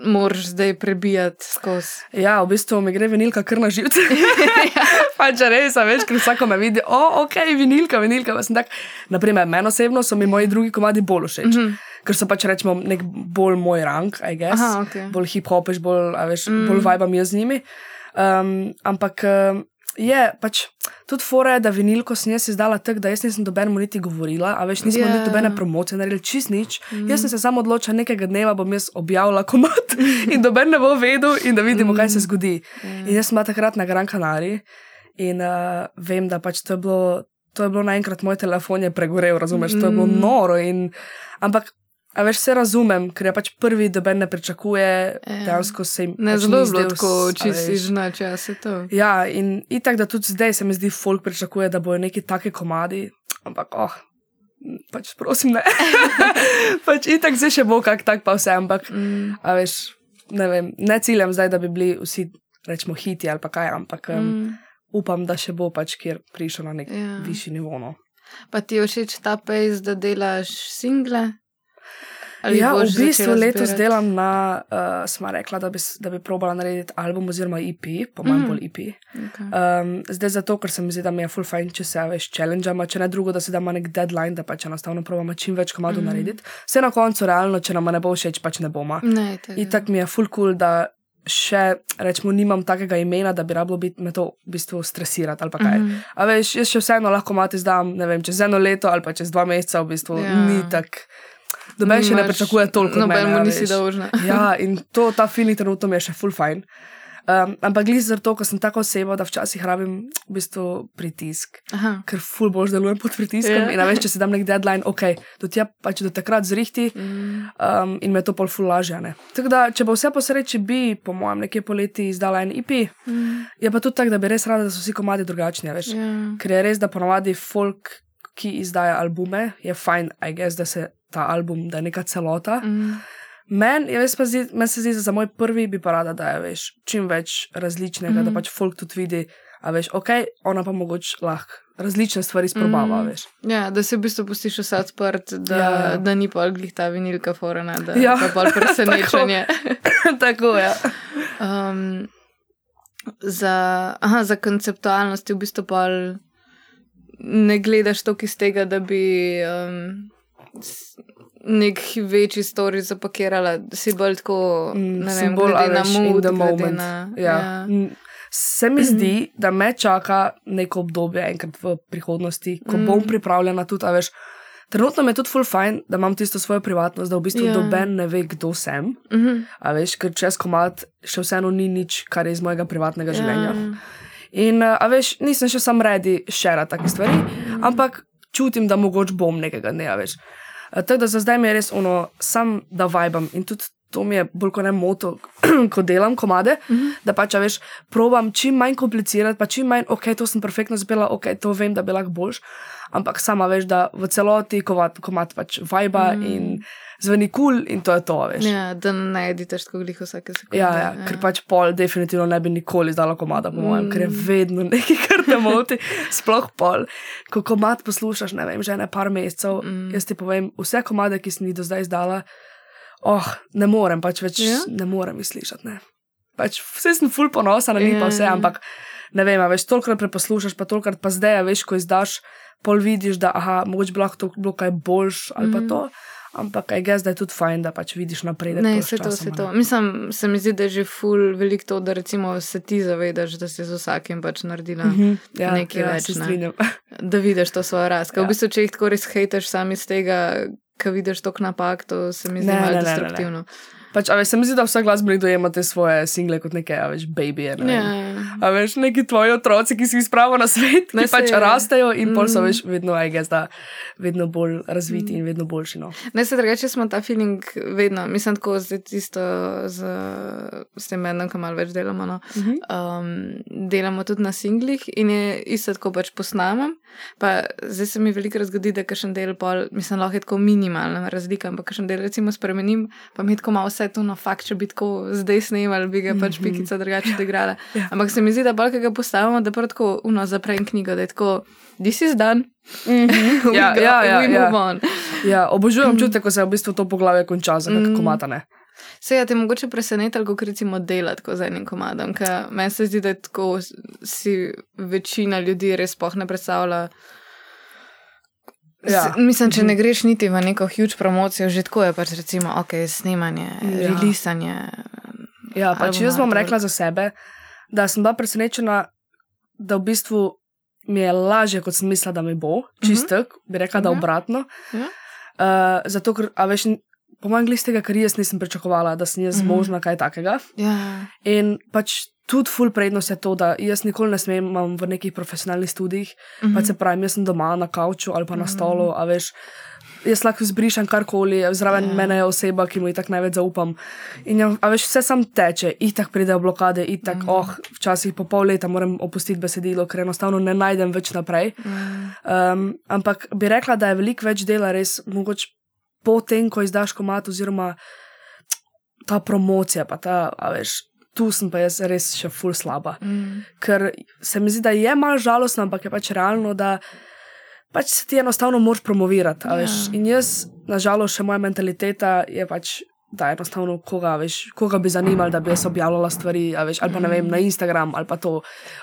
[0.00, 2.08] moraš zdaj prebijati skozi?
[2.12, 4.00] Ja, v bistvu mi gre vinilka kar na živce.
[4.76, 4.88] ja.
[5.20, 8.40] Pač res, veš, ker vsako me vidi, o, ok, vinilka, vinilka.
[8.48, 8.72] Tak,
[9.12, 11.52] naprimer, meni osebno so mi moji drugi komadi bolj všeč.
[11.52, 15.10] Mm -hmm ker so pač rečemo nek bolj moj rang, I guess, Aha, okay.
[15.14, 16.66] bolj hip-hop, bolj, veš, mm.
[16.70, 17.60] bolj vibam jaz z njimi.
[18.14, 19.64] Um, ampak um,
[19.98, 20.66] je pač
[21.06, 24.66] tudi fora, da vinilko sem jaz izdala tako, da jaz nisem dobenemu niti govorila, a
[24.68, 25.12] veš, nismo yeah.
[25.12, 26.80] niti dobene promocije naredili, čist nič.
[26.90, 27.10] Mm.
[27.10, 29.96] Jaz sem se samo odločila, nekega dneva bom jaz objavila komat
[30.34, 31.96] in doben ne bo vedel in da vidimo, mm.
[31.96, 32.26] kaj se mm.
[32.26, 32.56] zgodi.
[32.60, 33.06] Yeah.
[33.06, 34.60] In jaz sem takrat na Gran Canaria
[35.16, 37.04] in uh, vem, da pač to je bilo.
[37.54, 39.80] To je bilo naenkrat, moj telefon je pregorel, razumeš, mm.
[39.80, 40.16] to je bilo mm.
[40.18, 40.56] noro.
[40.58, 40.88] In,
[41.38, 41.68] ampak
[42.14, 44.86] A veš, se razumem, ker je pač prvi, da me ne pričakuje,
[45.18, 45.38] ja.
[45.48, 47.52] dejansko se jim ne pač zelo zelo tako, če
[48.38, 48.74] se to.
[48.94, 52.54] Ja, in itak, da tudi zdaj se mi zdi, folk pričakuje, da bojo neki taki
[52.54, 53.08] komadi,
[53.42, 53.98] ampak, oh,
[54.94, 55.64] pač prosim, ne.
[56.86, 59.42] pač itak zdaj še bo kak tak pa vse, ampak, mm.
[59.42, 59.78] a veš,
[60.38, 62.28] ne vem, ne ciljam zdaj, da bi bili vsi,
[62.70, 64.22] rečemo, hiti ali pa kaj, ampak mm.
[64.22, 64.54] um,
[64.94, 67.18] upam, da še bo pač, kjer prišel na nek ja.
[67.26, 67.74] višji nivo.
[67.82, 67.96] No.
[68.54, 71.32] Pa ti je všeč ta pejs, da delaš single?
[72.44, 73.78] Ali Ja, v bistvu letos zbirati?
[73.78, 74.30] delam na,
[74.70, 78.48] uh, smo rekla, da bi, da bi probala narediti album oziroma EP, po mojem Mhm.
[78.48, 78.78] bolj EP.
[79.14, 79.46] Okay.
[79.82, 82.06] Um, zdaj zato, ker se mi zdi, da mi je full fajn, če se a
[82.06, 85.54] veš challenge, če ne drugo, da si damo nek deadline, da pač enostavno probamo čim
[85.54, 86.06] več komadov mm.
[86.06, 86.42] narediti.
[86.66, 89.00] Vse na koncu, realno, če nam ne bo všeč, pač ne bomo.
[89.56, 90.86] In tako mi je full cool, da
[91.26, 95.50] še, rečemo, nimam takega imena, da bi rabilo biti me to v bistvu stresirati ali
[95.50, 95.78] kaj.
[95.78, 95.88] Mm.
[95.88, 96.00] -hmm.
[96.14, 99.12] A veš, jaz še vseeno lahko mati zdam, ne vem, čez eno leto ali pa
[99.12, 100.24] čez dva meseca, v bistvu Ja.
[100.26, 100.46] ja.
[100.46, 100.98] ni tako.
[101.78, 103.00] Noben še ne pričakuje toliko.
[103.04, 104.10] Nobenemu a nisi dolžna.
[104.28, 106.64] Ja, in to, ta feeling trenutno mi je še full fajn.
[107.24, 109.92] Um, ampak glede zato, ker sem tako oseba, da včasih rabim
[110.28, 112.02] v bistvu pritisk, Aha.
[112.04, 113.54] ker full boš delujem pod pritiskom.
[113.54, 113.62] Ja.
[113.64, 113.72] Yeah.
[113.72, 116.90] In a veš, če si dam nek deadline, ok, do tja pač do takrat zrihti
[116.92, 119.14] um, in me to pol full lažje.
[119.32, 122.92] Tako da, če bo vse po sreči, bi, po mojem, nekje poleti izdala en IP.
[123.08, 123.48] Mm.
[123.56, 125.94] Je pa tudi tako, da bi res rada, da so vsi komadi drugačni, veš.
[125.96, 126.12] Ja.
[126.44, 128.03] Ker je res, da ponovadi folk,
[128.34, 132.60] ki izdaja albume, je fajn, I guess, da se ta album, da je neka celota.
[132.60, 132.94] Mm.
[133.46, 136.62] Meni zdi, meni se zdi, da za moj prvi bi pa rada, da je veš,
[136.84, 138.34] čim več različnega, mm da Mhm.
[138.34, 139.26] pač folk tudi vidi,
[139.60, 140.08] a veš, ok,
[140.44, 143.06] ona pa mogoče lahko različne stvari sprobava, mm.
[143.06, 143.22] veš.
[143.42, 145.96] Ja, da se v bistvu pustiš vse odprt, da, Ja, ja, ja.
[145.96, 149.46] da ni pol glih ta vinilka forena, da Ja, je pol presenečenje.
[150.20, 150.64] Tako je.
[150.64, 150.74] Ja.
[151.40, 152.08] um,
[153.20, 153.54] za,
[154.00, 156.14] aha, za konceptualnost je v bistvu pol
[157.18, 159.02] ne gledaš toliko iz tega, da bi
[159.42, 160.10] um,
[161.46, 164.38] nek večji story zapakirala, si bolj tako,
[164.74, 166.76] Mm, ne vem, bolj, a glede na mood, glede moment.
[166.76, 167.10] na...
[167.16, 167.38] Ja.
[167.38, 167.66] Ja.
[168.30, 172.86] Se mi zdi, da me čaka neko obdobje enkrat v prihodnosti, ko Mm.
[172.86, 174.10] bom pripravljena tudi, a veš.
[174.68, 177.52] Trenutno mi je tudi full fajn, da imam tisto svojo privatnost, da v bistvu Ja.
[177.52, 177.54] yeah.
[177.54, 178.94] doben ne ve, kdo sem.
[179.12, 179.44] Mhm.
[179.58, 183.14] A veš, ker čez komat še vseeno ni nič, kar je iz mojega privatnega Ja.
[183.14, 183.52] življenja.
[184.34, 187.14] In, uh, a veš, nisem še sam redi šera take stvari,
[187.62, 188.02] ampak
[188.34, 190.16] čutim, da mogoče bom nekega dne, veš.
[190.18, 190.40] Uh,
[190.74, 194.16] Tako da za zdaj mi je res ono, sam da vibam in tudi to mi
[194.16, 195.18] je bolj kot ne moto,
[195.74, 196.94] ko delam komade, mm -hmm.
[197.04, 197.60] da pač, veš,
[197.90, 201.74] probam čim manj komplicirati, pa čim manj, ok, to sem perfektno zbila, ok, to vem,
[201.74, 202.40] da bi lahko boljš,
[202.90, 206.22] ampak sama veš, da v celoti komat, komat pač viba mm.
[206.22, 206.62] in
[207.04, 208.46] zveni kul cool in to je to, veš.
[208.48, 210.58] Ja, da ne editaš tako glih vsake sekunde.
[210.58, 214.10] Ja, ja, ker pač pol definitivno ne bi nikoli izdala komada, po mojem, ker je
[214.26, 215.78] vedno nekaj, kar te moti.
[216.10, 216.86] Sploh pol.
[217.30, 219.92] Ko komat poslušaš, ne vem, že ene par mesecev, mm.
[219.94, 222.22] jaz ti povem, vse komade, ki sem jih do zdaj izdala,
[223.04, 224.62] oh, ne morem pač več, Ja?
[224.68, 225.68] ne morem jih slišati.
[225.68, 225.78] Ne.
[226.36, 228.12] Pač vse sem ful ponosa na njih, pa Ja.
[228.12, 228.60] vse, ampak
[229.14, 232.18] ne vem, veš, tolikrat preposlušaš, pa tolikrat pa zdaj, veš, ko izdaš,
[232.64, 235.68] pol vidiš, da aha, mogoče bi lahko to bilo kaj boljš ali pa Mhm.
[235.68, 235.88] to.
[236.34, 238.64] Ampak, aj gess, da je tudi fajn, da pač vidiš napredek.
[238.66, 239.46] Ne, pol s se to, se časom, a to.
[239.54, 243.38] Mislim, se mi zdi, da je že ful veliko to, da recimo se ti zavedaš,
[243.38, 246.52] da si z vsakim pač naredila, mm Mhm, ja, nekaj ja, več, ne.
[247.12, 248.16] da vidiš to svojo rast.
[248.16, 248.22] Ja.
[248.22, 248.26] Ja.
[248.26, 250.18] V bistvu, če jih tako res hejteš sam iz tega,
[250.78, 253.44] ki vidiš tok napak, to se mi zdi malo ne, ne, ne, ne.
[253.94, 256.74] Pač, a veš, se mi zdi, da vsak glasbenik dojema te svoje single kot neke,
[256.74, 257.46] a veš, baby.
[257.56, 257.82] Ne, Ja.
[257.82, 258.18] vem.
[258.40, 261.38] A veš, neki tvoji otroci, ki si jih spravo na svet, Ne, ki pač je.
[261.38, 262.14] rastejo in mm.
[262.14, 262.46] pol so Mhm.
[262.46, 263.46] veš, vedno, aj gess, da
[263.96, 265.16] vedno bolj razviti mm.
[265.16, 265.78] in vedno boljši.
[265.78, 265.92] No.
[266.12, 269.20] Ne, se drugače smo ta feeling vedno, mislim, tako zdaj tisto
[269.66, 269.78] z,
[270.74, 272.06] s tem medom, ki malo več delamo.
[272.06, 272.20] No.
[272.36, 272.54] Mhm.
[272.68, 273.08] um,
[273.70, 276.74] delamo tudi na singlih in je isto tako pač posnamem.
[277.18, 281.08] Pa zdaj se mi veliko zgodi, da kakšen del pol, mislim, lahko je tako minimalna
[281.08, 284.44] razlika, ampak kakšen del recimo spremenim, pa mi je tako malo vse to na fakt,
[284.44, 287.54] če bi tako zdaj snimali, bi ga pač pikica drugače odigrala.
[287.74, 287.88] Ja.
[287.90, 290.94] Ampak se mi zdi, da bolj, ki ga postavimo, da prav tako uno zaprem knjigo,
[290.94, 291.44] da je tako,
[291.78, 292.44] this is done.
[292.86, 293.08] Mhm.
[293.44, 294.74] We Ja, go- ja, ja, ja.
[295.24, 297.82] ja, obožujem čutek, ko se v bistvu to poglavje konča za Mm.
[297.84, 297.96] mm.
[297.96, 298.40] komatane.
[299.04, 303.00] Se je te mogoče presenetilo, kako recimo delati z enim komadom, ker meni se zdi,
[303.00, 303.58] da tako
[304.02, 304.32] si
[304.74, 306.88] večina ljudi res spoh ne predstavlja.
[308.84, 309.02] Ja.
[309.16, 312.74] Mislim, če ne greš niti v neko huge promocijo, že tako je pač recimo, ok,
[312.88, 313.88] snemanje, Ja.
[313.90, 314.54] relisanje.
[315.54, 317.10] Ja, pač jaz bom rekla za sebe,
[317.70, 318.84] da sem bila presenečena,
[319.58, 320.22] da v bistvu
[320.86, 322.62] mi je lažje, kot sem mislila, da mi bo.
[322.80, 323.98] Čistek, bi rekla, da Mhm.
[323.98, 324.44] obratno.
[324.72, 324.88] Ja.
[325.34, 326.66] Uh, zato, ker, a veš,
[327.14, 329.46] n- po manj glede tega, ker jaz nisem pričakovala, da sem jaz Mhm.
[329.46, 330.38] zmožna kaj takega.
[330.56, 331.06] Ja.
[331.24, 331.90] In pač
[332.26, 336.14] tudi full prednost je to, da jaz nikoli ne smem imam v nekih profesionalnih studijih,
[336.42, 336.48] mm.
[336.48, 336.54] -hmm.
[336.54, 339.32] pa se pravi, jaz sem doma na kavču ali pa na stolu, a veš.
[340.04, 341.90] Jaz lahko zbrišem karkoli, zraven Ja.
[341.90, 341.96] yeah.
[341.96, 343.74] mene je oseba, ki mu tako največ zaupam.
[344.24, 347.20] In ja, a veš, vse sam teče, itak pridejo blokade, itak, mm.
[347.20, 347.28] Mhm.
[347.28, 351.52] oh, včasih po pol leta moram opustiti besedilo, ker enostavno ne najdem več naprej.
[351.58, 352.10] Mm.
[352.24, 355.46] Um, ampak bi rekla, da je veliko več dela res mogoče
[356.04, 357.72] po tem, ko izdaš komat, oziroma
[359.08, 360.78] ta promocija, pa ta, a veš,
[361.14, 362.96] tu sem pa jaz res še ful slaba.
[363.04, 363.42] Mm.
[363.62, 363.90] Ker
[364.24, 366.78] se mi zdi, da je malo žalostno, ampak je pač realno, da
[367.74, 369.46] pač se ti enostavno moraš promovirati.
[369.48, 369.62] a Ja.
[369.62, 369.92] veš.
[369.92, 372.80] In jaz, nažalost, še moja mentaliteta je pač.
[373.14, 376.98] Da, enostavno, koga, veš, koga bi zanimalo, da bi jaz objavljala stvari, veš, ali pa
[376.98, 378.40] ne vem, na Instagram, ali pa to,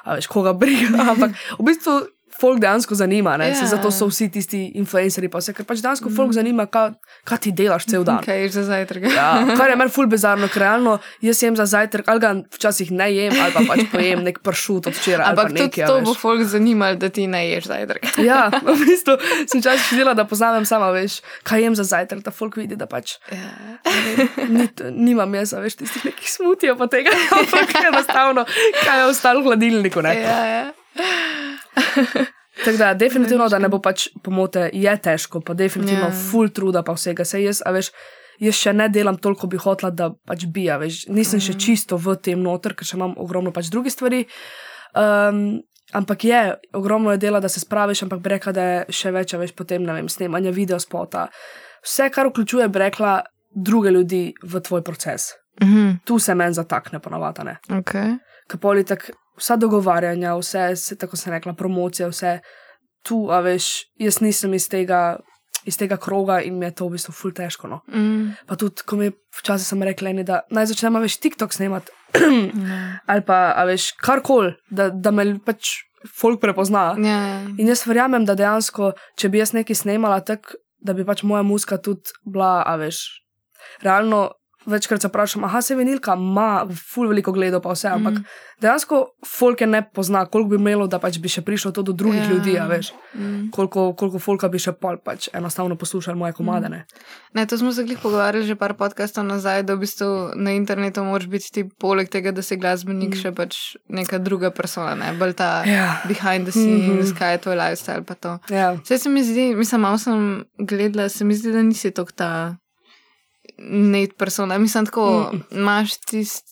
[0.08, 0.88] veš, koga briga.
[1.12, 1.96] Ampak v bistvu
[2.40, 3.50] folk dejansko zanima, ne?
[3.50, 3.56] Ja.
[3.56, 3.70] Yeah.
[3.70, 6.94] zato so vsi tisti influencerji, pa vse, ker pač dejansko folk zanima, kaj,
[7.28, 8.24] kaj ti delaš cel dan.
[8.26, 9.08] Kaj ješ za zajtrk?
[9.16, 12.92] Ja, kar je meni ful bizarno, ker realno jaz jem za zajtrk, ali ga včasih
[12.92, 15.32] ne jem, ali pa pač pojem nek pršut od včeraj.
[15.34, 16.06] Ampak nekaj, to veš.
[16.10, 18.10] bo folk zanimalo, da ti ne ješ zajtrk.
[18.32, 19.16] Ja, v bistvu
[19.50, 22.86] sem včasih videla, da poznam sama, veš, kaj jem za zajtrk, da folk vidi, da
[22.86, 23.78] pač Ja.
[24.50, 28.46] ni, nimam jaz, veš, tistih nekih smutijev pa tega, ampak enostavno,
[28.84, 30.14] kaj je ostalo v hladilniku, ne.
[30.22, 30.64] Ja, ja.
[32.66, 36.12] Tako da, definitivno, da ne bo pač pomote, je težko, pa definitivno Ja.
[36.12, 36.32] yeah.
[36.32, 37.26] full truda, pa vsega.
[37.26, 37.92] Sej jaz, a veš,
[38.44, 41.46] jaz še ne delam toliko, bi hotla, da pač bi, a veš, nisem mm.
[41.48, 44.26] še čisto v tem noter, ker še imam ogromno pač drugih stvari.
[44.94, 45.62] Um,
[45.96, 46.42] ampak je,
[46.78, 49.56] ogromno je dela, da se spraviš, ampak bi rekla, da je še več, a veš,
[49.58, 51.30] potem, ne vem, snemanja videospota.
[51.82, 53.22] Vse, kar vključuje, bi rekla,
[53.56, 55.32] druge ljudi v tvoj proces.
[55.64, 57.44] Mhm, Tu se meni zatakne, ponovadi.
[57.44, 57.58] ne.
[57.70, 58.18] okay.
[58.48, 62.40] Kapoli tako, vsa dogovarjanja, vse, se, tako se rekla, promocija, vse
[63.06, 65.18] tu, a veš, jaz nisem iz tega,
[65.66, 67.70] iz tega kroga in mi je to v bistvu ful težko.
[67.72, 67.82] No.
[67.90, 69.10] mm, Pa tudi, ko mi
[69.42, 72.82] včasih sem rekla, eni, da naj začnemo več TikTok snemati ja.
[73.10, 75.80] ali pa, veš, karkoli, da, da me pač
[76.18, 76.92] folk prepozna.
[77.02, 77.22] Ja.
[77.58, 81.44] In jaz verjamem, da dejansko, če bi jaz nekaj snemala tako, da bi pač moja
[81.46, 83.04] muska tudi bila, a veš,
[83.86, 84.30] realno.
[84.66, 88.24] Večkrat se vprašam, aha, se vinilka ima ful veliko gledov, pa vse, ampak mm.
[88.62, 91.92] dejansko folk je ne pozna, koliko bi imelo, da pač bi še prišlo to do
[91.94, 92.24] drugih Ja.
[92.24, 92.30] ja.
[92.30, 93.50] ljudi, a veš, Mm.
[93.52, 96.70] koliko, koliko folka bi še pol pač enostavno poslušali moje komade.
[96.70, 96.86] Ne?
[97.34, 101.04] Ne, to smo se glih pogovarjali že par podcastov nazaj, da v bistvu na internetu
[101.04, 103.58] moraš biti ti poleg tega, da si glasbenik, še pač
[103.90, 106.00] neka druga persona, ne bolj ta Ja.
[106.06, 107.18] behind the scenes, Mhm.
[107.18, 108.38] kaj je tvoj lifestyle pa to.
[108.50, 108.72] Ja.
[108.76, 112.56] Vse se mi zdi, mislim, malo sem gledala, se mi zdi, da nisi tok ta
[113.62, 114.58] net persona.
[114.58, 115.42] Mislim, tako Mm.
[115.54, 116.46] imaš tist,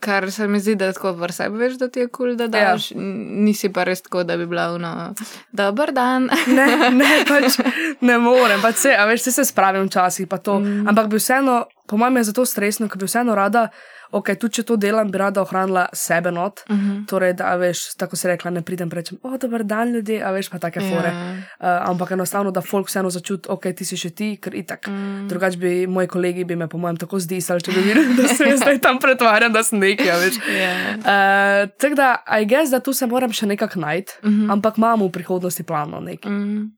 [0.00, 2.58] kar se mi zdi, da tako v sebi veš, da ti je kul, cool, da
[2.58, 2.70] Ja.
[2.70, 2.92] daš.
[2.92, 3.00] N-
[3.40, 5.14] Nisi pa res tako, da bi bila uno,
[5.52, 6.28] dober dan.
[6.48, 7.58] Ne, ne, pač
[8.00, 10.58] ne morem, pač se, a veš, se, se spravim včasih, pa to.
[10.58, 10.64] Mm.
[10.74, 10.88] Mm.
[10.88, 13.68] Ampak bi vseeno, po mojem, je zato stresno, ker bi vseeno rada,
[14.10, 16.60] ok, tudi če to delam, bi rada ohranila sebe not.
[16.68, 17.06] Uh -huh.
[17.06, 20.30] Torej, da, veš, tako se rekla, ne pridem in rečem, o, dober dan, ljudje, a
[20.30, 21.08] veš, pa take fore.
[21.08, 21.32] Ja.
[21.60, 24.86] Uh, ampak enostavno, da folk vseeno začuti, ok, ti si še ti, ker itak.
[24.88, 25.28] Mm.
[25.28, 28.44] Drugač bi moji kolegi bi me, po mojem, tako zdisali, če bi videli, da se
[28.44, 30.34] jaz zdaj tam pretvarjam, da sem nekaj, a veš.
[30.48, 30.72] Ja.
[30.96, 34.50] Uh, tako da, I guess, da tu se moram še nekako najti, Mhm.
[34.50, 36.70] ampak imam v prihodnosti plano nekaj, Mm.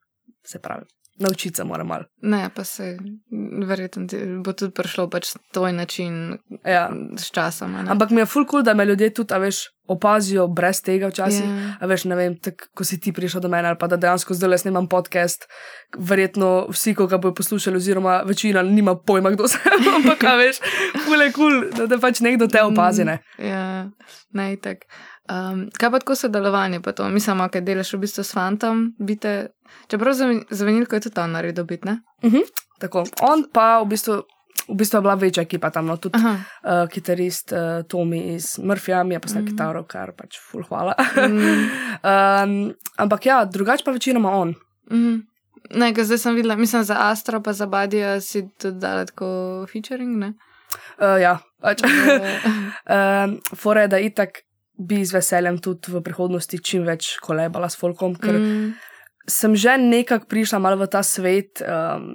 [0.47, 0.85] se pravi.
[1.19, 2.05] Naučiti se moram malo.
[2.23, 2.99] Ne, pa se
[3.67, 4.07] verjetno
[4.45, 6.91] bo tudi prišlo pač tvoj način Ja.
[7.19, 7.75] s časom.
[7.89, 11.45] Ampak mi je full cool, da me ljudje tudi, a veš, opazijo brez tega včasih.
[11.45, 11.77] Ja.
[11.81, 14.35] A veš, ne vem, tak, ko si ti prišel do mene ali pa da dejansko
[14.35, 15.47] zdaj le snemam podcast,
[15.99, 19.61] verjetno vsi, ko ga bojo poslušali, oziroma večina nima pojma, kdo sem,
[19.97, 20.61] ampak a veš,
[21.07, 23.05] kul je kul, cool, da te pač nekdo te opazi.
[23.05, 23.19] Ne?
[23.39, 23.89] Ja,
[24.33, 24.87] ne, tako.
[25.27, 29.49] Um, kaj pa tako sodelovanje, pa to, mislim, kaj delaš v bistvu s fantom, bite,
[29.91, 31.99] čeprav za, za venilko je tudi to naredil biti, ne?
[32.79, 33.05] Tako.
[33.27, 34.21] On pa v bistvu,
[34.69, 36.35] v bistvu je bila večja ekipa tam, no, tudi Aha.
[36.37, 39.51] uh, kitarist uh, Tomi iz Murphyja, mi je posnel mm.
[39.51, 40.95] kitaro, kar pač full hvala.
[41.27, 41.67] Mm.
[42.07, 44.55] um, ampak ja, drugače pa večinoma on.
[44.93, 45.17] Mhm.
[45.75, 50.19] Ne, zdaj sem videla, mislim, za Astro pa za Badija si tudi dala tako featuring,
[50.19, 50.35] ne?
[50.99, 51.83] Uh, ja, pač.
[51.83, 52.21] Ja.
[53.27, 54.47] um, Fore je, da itak
[54.79, 58.75] bi z veseljem tudi v prihodnosti čim več kolebala s folkom, ker mm.
[59.27, 62.15] Sem že nekako prišla malo v ta svet um,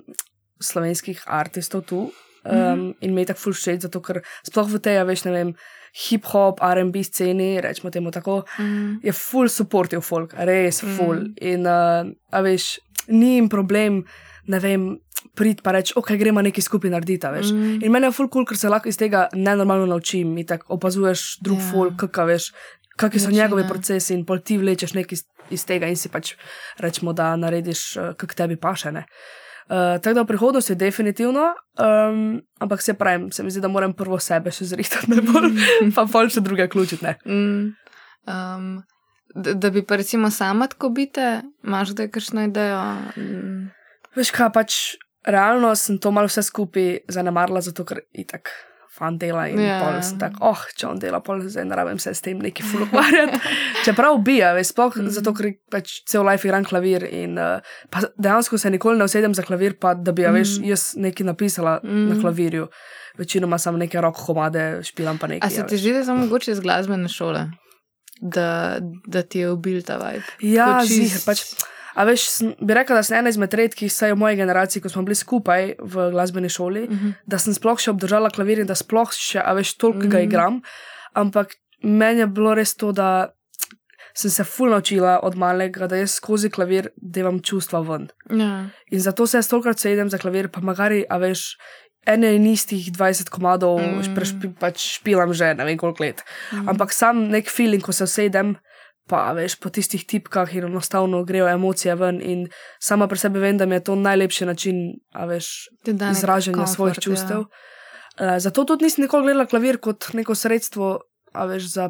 [0.64, 2.08] slovenskih artistov tu.
[2.48, 3.04] Um, mm.
[3.04, 5.50] In mi je tako ful všeč, zato ker sploh v tej, a veš, ne vem,
[5.92, 9.04] hip-hop, RB sceni, rečemo temu tako, Mm.
[9.04, 11.20] je full supportive folk, res full.
[11.20, 11.36] Mm.
[11.42, 12.80] In, uh, a veš,
[13.12, 14.06] ni jim problem,
[14.48, 15.00] ne vem,
[15.36, 17.52] prid pa reči, ok, gremo nekaj skupaj narediti, veš.
[17.52, 17.64] Mm.
[17.64, 17.84] Mm.
[17.86, 21.40] In meni je full cool, ker se lahko iz tega nenormalno naučim in tako opazuješ
[21.42, 21.64] drug Ja.
[21.64, 21.72] yeah.
[21.72, 22.52] folk, kakšne veš,
[22.98, 26.36] kakšni so njegovi procesi in pol ti vlečeš nekaj iz, iz tega in si pač
[26.80, 28.92] rečemo, da narediš, uh, kak tebi paše.
[28.92, 29.06] Ne?
[29.72, 33.94] Uh, tako da v prihodnosti definitivno, um, ampak se pravim, se mi zdi, da moram
[33.94, 35.54] prvo sebe še zrihtati najbolj,
[35.96, 37.06] pa pol še druge ključiti.
[37.06, 37.16] ne.
[37.26, 37.76] Mm.
[38.28, 38.84] Um,
[39.36, 42.82] da, da bi pa recimo sama tako bite, imaš zdaj kakšno idejo?
[43.16, 43.70] Mm.
[44.16, 44.80] Veš kaj, pač
[45.26, 48.50] realno sem to malo vse skupaj zanemarila, zato ker itak
[48.92, 49.66] fan dela in Ja.
[49.66, 49.82] yeah.
[49.82, 52.64] pol sem tak, oh, če on dela, pol zdaj ne rabim se s tem neki
[52.68, 53.40] ful ukvarjati.
[53.86, 55.14] Čeprav bija, veš, sploh mm.
[55.16, 59.36] zato, ker pač cel life igram klavir in uh, pa dejansko se nikoli ne usedem
[59.38, 60.36] za klavir, pa da bi, mm.
[60.36, 62.06] veš, jaz nekaj napisala mm.
[62.12, 62.68] na klavirju.
[63.20, 65.48] Večinoma sem neke rok komade, špilam pa nekaj.
[65.48, 67.48] A se ti zdi, da samo mogoče iz glasbene šole,
[68.22, 70.28] da, da ti je ubil ta vibe?
[70.44, 71.48] Ja, Tako zih, čist- pač.
[71.96, 74.90] A veš, sem, bi rekla, da sem ena izmed redkih, saj v moji generaciji, ko
[74.90, 77.14] smo bili skupaj v glasbeni šoli, uh -huh.
[77.26, 80.12] da sem sploh še obdržala klavir in da sploh še, a veš, toliko uh -huh.
[80.12, 80.62] ga igram.
[81.14, 83.34] Ampak meni je bilo res to, da
[84.14, 88.08] sem se fulno naučila od malega, da jaz skozi klavir devam čustva ven.
[88.30, 88.66] Ja.
[88.92, 91.58] In zato se jaz tokrat sedem za klavir, pa magari, a veš.
[92.06, 94.16] Ene in istih 20 komadov, mm.
[94.16, 96.24] prešpi, pač špilam že ne vem koliko let.
[96.52, 96.70] Mm.
[96.70, 98.56] Ampak sam nek feeling, ko se sedem,
[99.12, 102.22] pa veš po tistih tipkah in enostavno grejo emocije ven.
[102.24, 102.46] In
[102.80, 104.82] sama pri sebi vem, da mi je to najlepši način
[105.28, 105.68] veš,
[106.12, 107.02] izražanja svojih ja.
[107.02, 107.44] čustev.
[108.20, 108.40] Ja.
[108.40, 111.00] Zato tudi nisem nikoli gledala klavir kot neko sredstvo
[111.48, 111.90] veš, za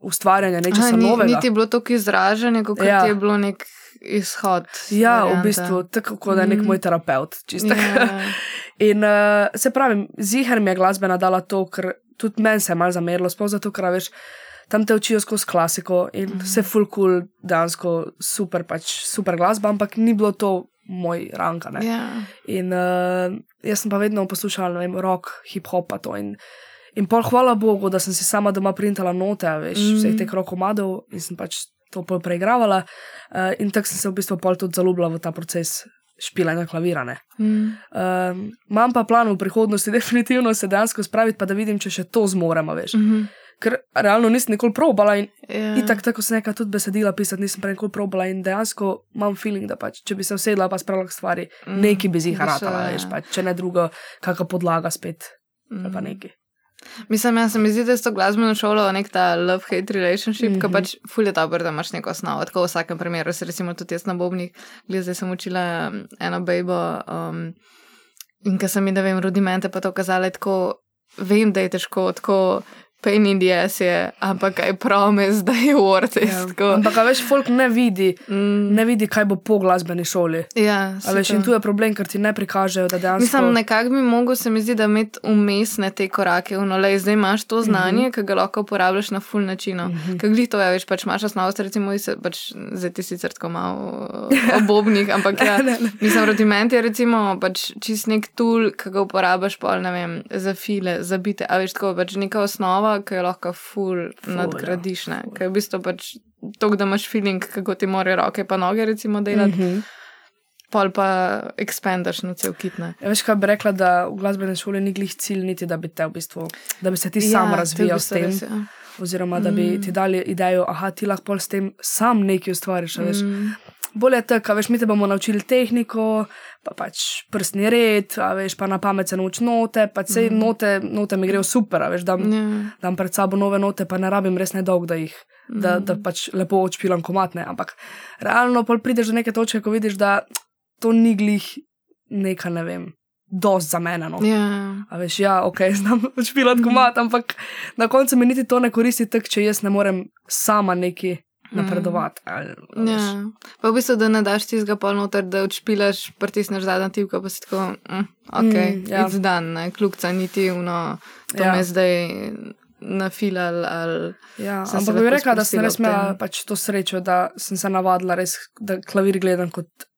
[0.00, 1.34] ustvarjanje nečesa ni, novega.
[1.34, 3.04] Niti je bilo tako izražanje, kot ja.
[3.06, 3.66] je bilo nek
[4.00, 4.68] izhod.
[4.90, 5.40] Ja, varianta.
[5.40, 6.66] v bistvu tako kot da je nek mm.
[6.66, 7.36] moj terapeut.
[7.52, 8.08] Ja.
[8.90, 12.76] in uh, se pravi, zihar mi je glasbena dala to, ker tudi meni se je
[12.80, 14.08] malo zamerilo, sploh zato, ker veš
[14.70, 16.42] tam te učijo skozi klasiko in mm -hmm.
[16.42, 21.64] vse full cool, dejansko super, pač super glasba, ampak ni bilo to moj rang.
[21.64, 21.84] Yeah.
[21.84, 22.08] Ja.
[22.46, 25.92] In uh, jaz sem pa vedno poslušal rock, hip hop.
[26.18, 26.36] In,
[26.94, 29.96] in pol hvala Bogu, da sem si sama doma printala note, veš, mm -hmm.
[29.96, 31.56] vseh teh rokomadov in sem pač
[31.90, 32.82] to pol preigravala.
[33.34, 35.84] Uh, in tako sem se v bistvu pol tudi zaljubila v ta proces.
[36.20, 37.16] Špilanja klavirane.
[37.38, 37.46] Mm.
[37.46, 42.04] Um, imam pa plan v prihodnosti, definitivno se dejansko spraviti, pa da vidim, če še
[42.04, 42.74] to zmoremo.
[42.74, 45.78] Mm -hmm ker realno nisem nikoli probala in, yeah.
[45.78, 49.36] in tako, tako sem nekaj tudi besedila pisati, nisem prej nikoli probala in dejansko imam
[49.36, 51.80] feeling, da pač, če bi se usedla pa spravila stvari, mm.
[51.84, 53.90] neki bi jih haratala, veš, pač, če ne drugo,
[54.24, 55.28] kakšna podlaga spet,
[55.70, 55.92] mm.
[55.92, 56.32] pa neki.
[57.08, 60.54] Mislim, jaz se mi zdi, da je to glasbeno šolo nek ta love-hate relationship, mm
[60.54, 60.60] -hmm.
[60.60, 62.44] ki pač fulje dobro, da imaš neko osnovo.
[62.44, 64.50] Tako v vsakem primeru, se recimo tudi jaz na Bobnih,
[64.88, 67.52] zdaj sem učila eno bejbo um,
[68.44, 70.74] in ker sem mi, da vem, rudimente pa to kazali, tako
[71.18, 72.62] vem, da je težko, tako
[73.00, 76.30] pain in the ass je, ampak kaj promes, da je worth it.
[76.58, 76.74] Ja.
[76.74, 78.74] Ampak veš, folk ne vidi, mm.
[78.74, 80.44] ne vidi, kaj bo po glasbeni šoli.
[80.54, 83.24] Ja, veš, in tu je problem, ker ti ne prikažejo, da dejansko.
[83.24, 87.44] Mislim, nekako bi mogel se mi zdi, da imeti umestne te korake, unole, zdaj imaš
[87.44, 88.14] to znanje, mm -hmm.
[88.14, 89.76] ki ga lahko uporabljaš na full način.
[89.76, 90.20] Mm -hmm.
[90.20, 93.48] Kaj glih to je, veš, pač imaš osnovo, recimo, se, pač, zdaj ti sicer tako
[93.48, 94.28] malo
[94.62, 95.90] obobnih, ampak ja, ne, ne.
[96.00, 100.54] mislim, rudiment je recimo pač čist nek tool, ki ga uporabljaš pol, ne vem, za
[100.54, 104.36] file, za bite, a veš, tako pač neka osnova osnova, ki jo lahko ful, ful
[104.36, 105.06] nadgradiš.
[105.08, 106.16] Ja, ker je v bistvu pač
[106.58, 109.56] to, da imaš feeling, kako ti morajo roke in noge recimo delati.
[109.56, 109.82] Mm -hmm.
[110.70, 112.78] Pol pa ekspandaš na cel kit.
[112.78, 115.88] Ja, veš, kaj bi rekla, da v glasbeni šoli ni glih cilj, niti da bi
[115.88, 116.48] te v bistvu,
[116.80, 118.24] da bi se ti ja, sam razvijal s tem.
[118.24, 118.48] Res, ja.
[118.98, 119.82] Oziroma, da bi mm.
[119.82, 122.96] ti dali idejo, da ti lahko s tem sam nekaj ustvariš.
[122.96, 123.52] Mm
[123.94, 126.24] bolje je tako, veš, mi te bomo naučili tehniko,
[126.64, 130.38] pa pač prstni red, veš, pa na pamet se nauči note, pa vse mm.
[130.38, 132.36] note, note mi grejo super, veš, da yeah.
[132.36, 132.70] Ja.
[132.82, 135.14] dam pred sabo nove note, pa ne rabim res ne dolg, da jih,
[135.48, 135.60] mm.
[135.64, 137.44] da, da pač lepo odšpilam komatne.
[137.46, 137.74] Ampak
[138.20, 140.20] realno pol prideš do neke točke, ko vidiš, da
[140.80, 141.46] to ni glih
[142.10, 142.88] neka, ne vem.
[143.30, 144.08] Dost za mene.
[144.10, 144.18] No.
[144.26, 144.34] Yeah.
[144.34, 144.84] Ja.
[144.90, 147.34] A veš, ja, ok, znam špilati komat, ampak
[147.76, 151.16] na koncu mi niti to ne koristi, tak, če jaz ne morem sama neki
[151.50, 152.22] napredovati.
[152.76, 152.88] Mm.
[152.88, 153.24] Ja.
[153.60, 157.28] Pa v bistvu, da ne daš ti zga polnoter, da odšpilaš, pritisneš zadnjo tipko, pa
[157.28, 159.08] si tako, mm, ok, mm, ja.
[159.08, 160.98] zdan, ne, kljubca niti uno,
[161.36, 161.52] to ja.
[161.56, 162.08] me zdaj
[162.80, 163.64] nafilal.
[163.64, 167.70] Ali, ja, ampak bi rekla, da sem res imela pač to srečo, da sem se
[167.70, 169.88] navadila res, da klavir gledam kot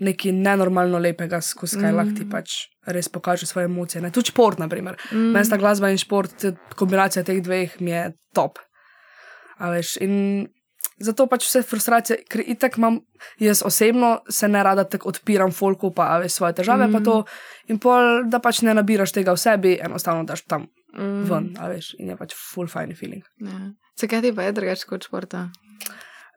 [0.00, 1.96] nekaj nenormalno lepega, skozi kaj mm.
[1.98, 2.56] lahko ti pač
[2.88, 4.00] res pokaže svoje emocije.
[4.00, 4.12] Ne?
[4.14, 4.96] Tudi šport, na primer.
[5.12, 5.34] Mm.
[5.36, 6.46] Mesta glasba in šport,
[6.78, 8.58] kombinacija teh dveh mi je top.
[9.60, 10.48] A veš, in
[11.00, 12.98] Zato pač vse frustracije, ker itak imam,
[13.40, 16.92] jaz osebno se ne rada tako odpiram folku, pa veš svoje težave, mm.
[16.92, 17.14] pa to
[17.72, 21.24] in pol, da pač ne nabiraš tega v sebi, enostavno daš tam mm.
[21.30, 23.24] ven, a veš, in je pač full fine feeling.
[23.40, 23.72] Ja.
[24.00, 25.48] Zakaj ti pa je drugače kot športa?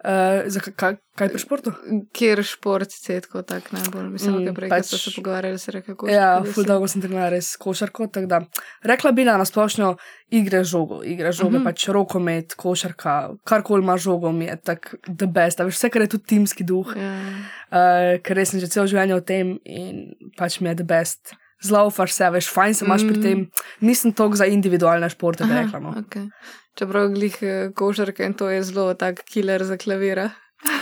[0.03, 1.71] Uh, za kaj, kaj pri športu?
[2.11, 4.09] Kjer šport je tako tak najbolj?
[4.11, 6.11] Mislim, da mm, prej pač, smo se pogovarjali, se reka košarko.
[6.11, 8.41] Ja, ful dolgo sem trenirala res košarko, tako da
[8.83, 9.93] rekla bi, da nasplošno
[10.35, 11.69] igre žogo, igre žogo, mm -hmm.
[11.71, 13.13] pač rokomet, košarka,
[13.47, 16.91] karkoli ima žogo, mi je tak the best, veš vse, kar je tudi timski duh,
[16.95, 17.39] yeah.
[17.71, 20.03] uh, ker res sem že celo življenje v tem in
[20.37, 21.35] pač mi je the best.
[21.63, 23.08] Zlaufaš se, veš, fajn se imaš mm.
[23.08, 23.47] pri tem.
[23.80, 25.91] Nisem tok za individualne športe, da rečemo.
[25.95, 26.04] No.
[26.04, 26.30] Okay.
[26.76, 30.30] Čeprav glih eh, košarke in to je zelo tak killer za klavira.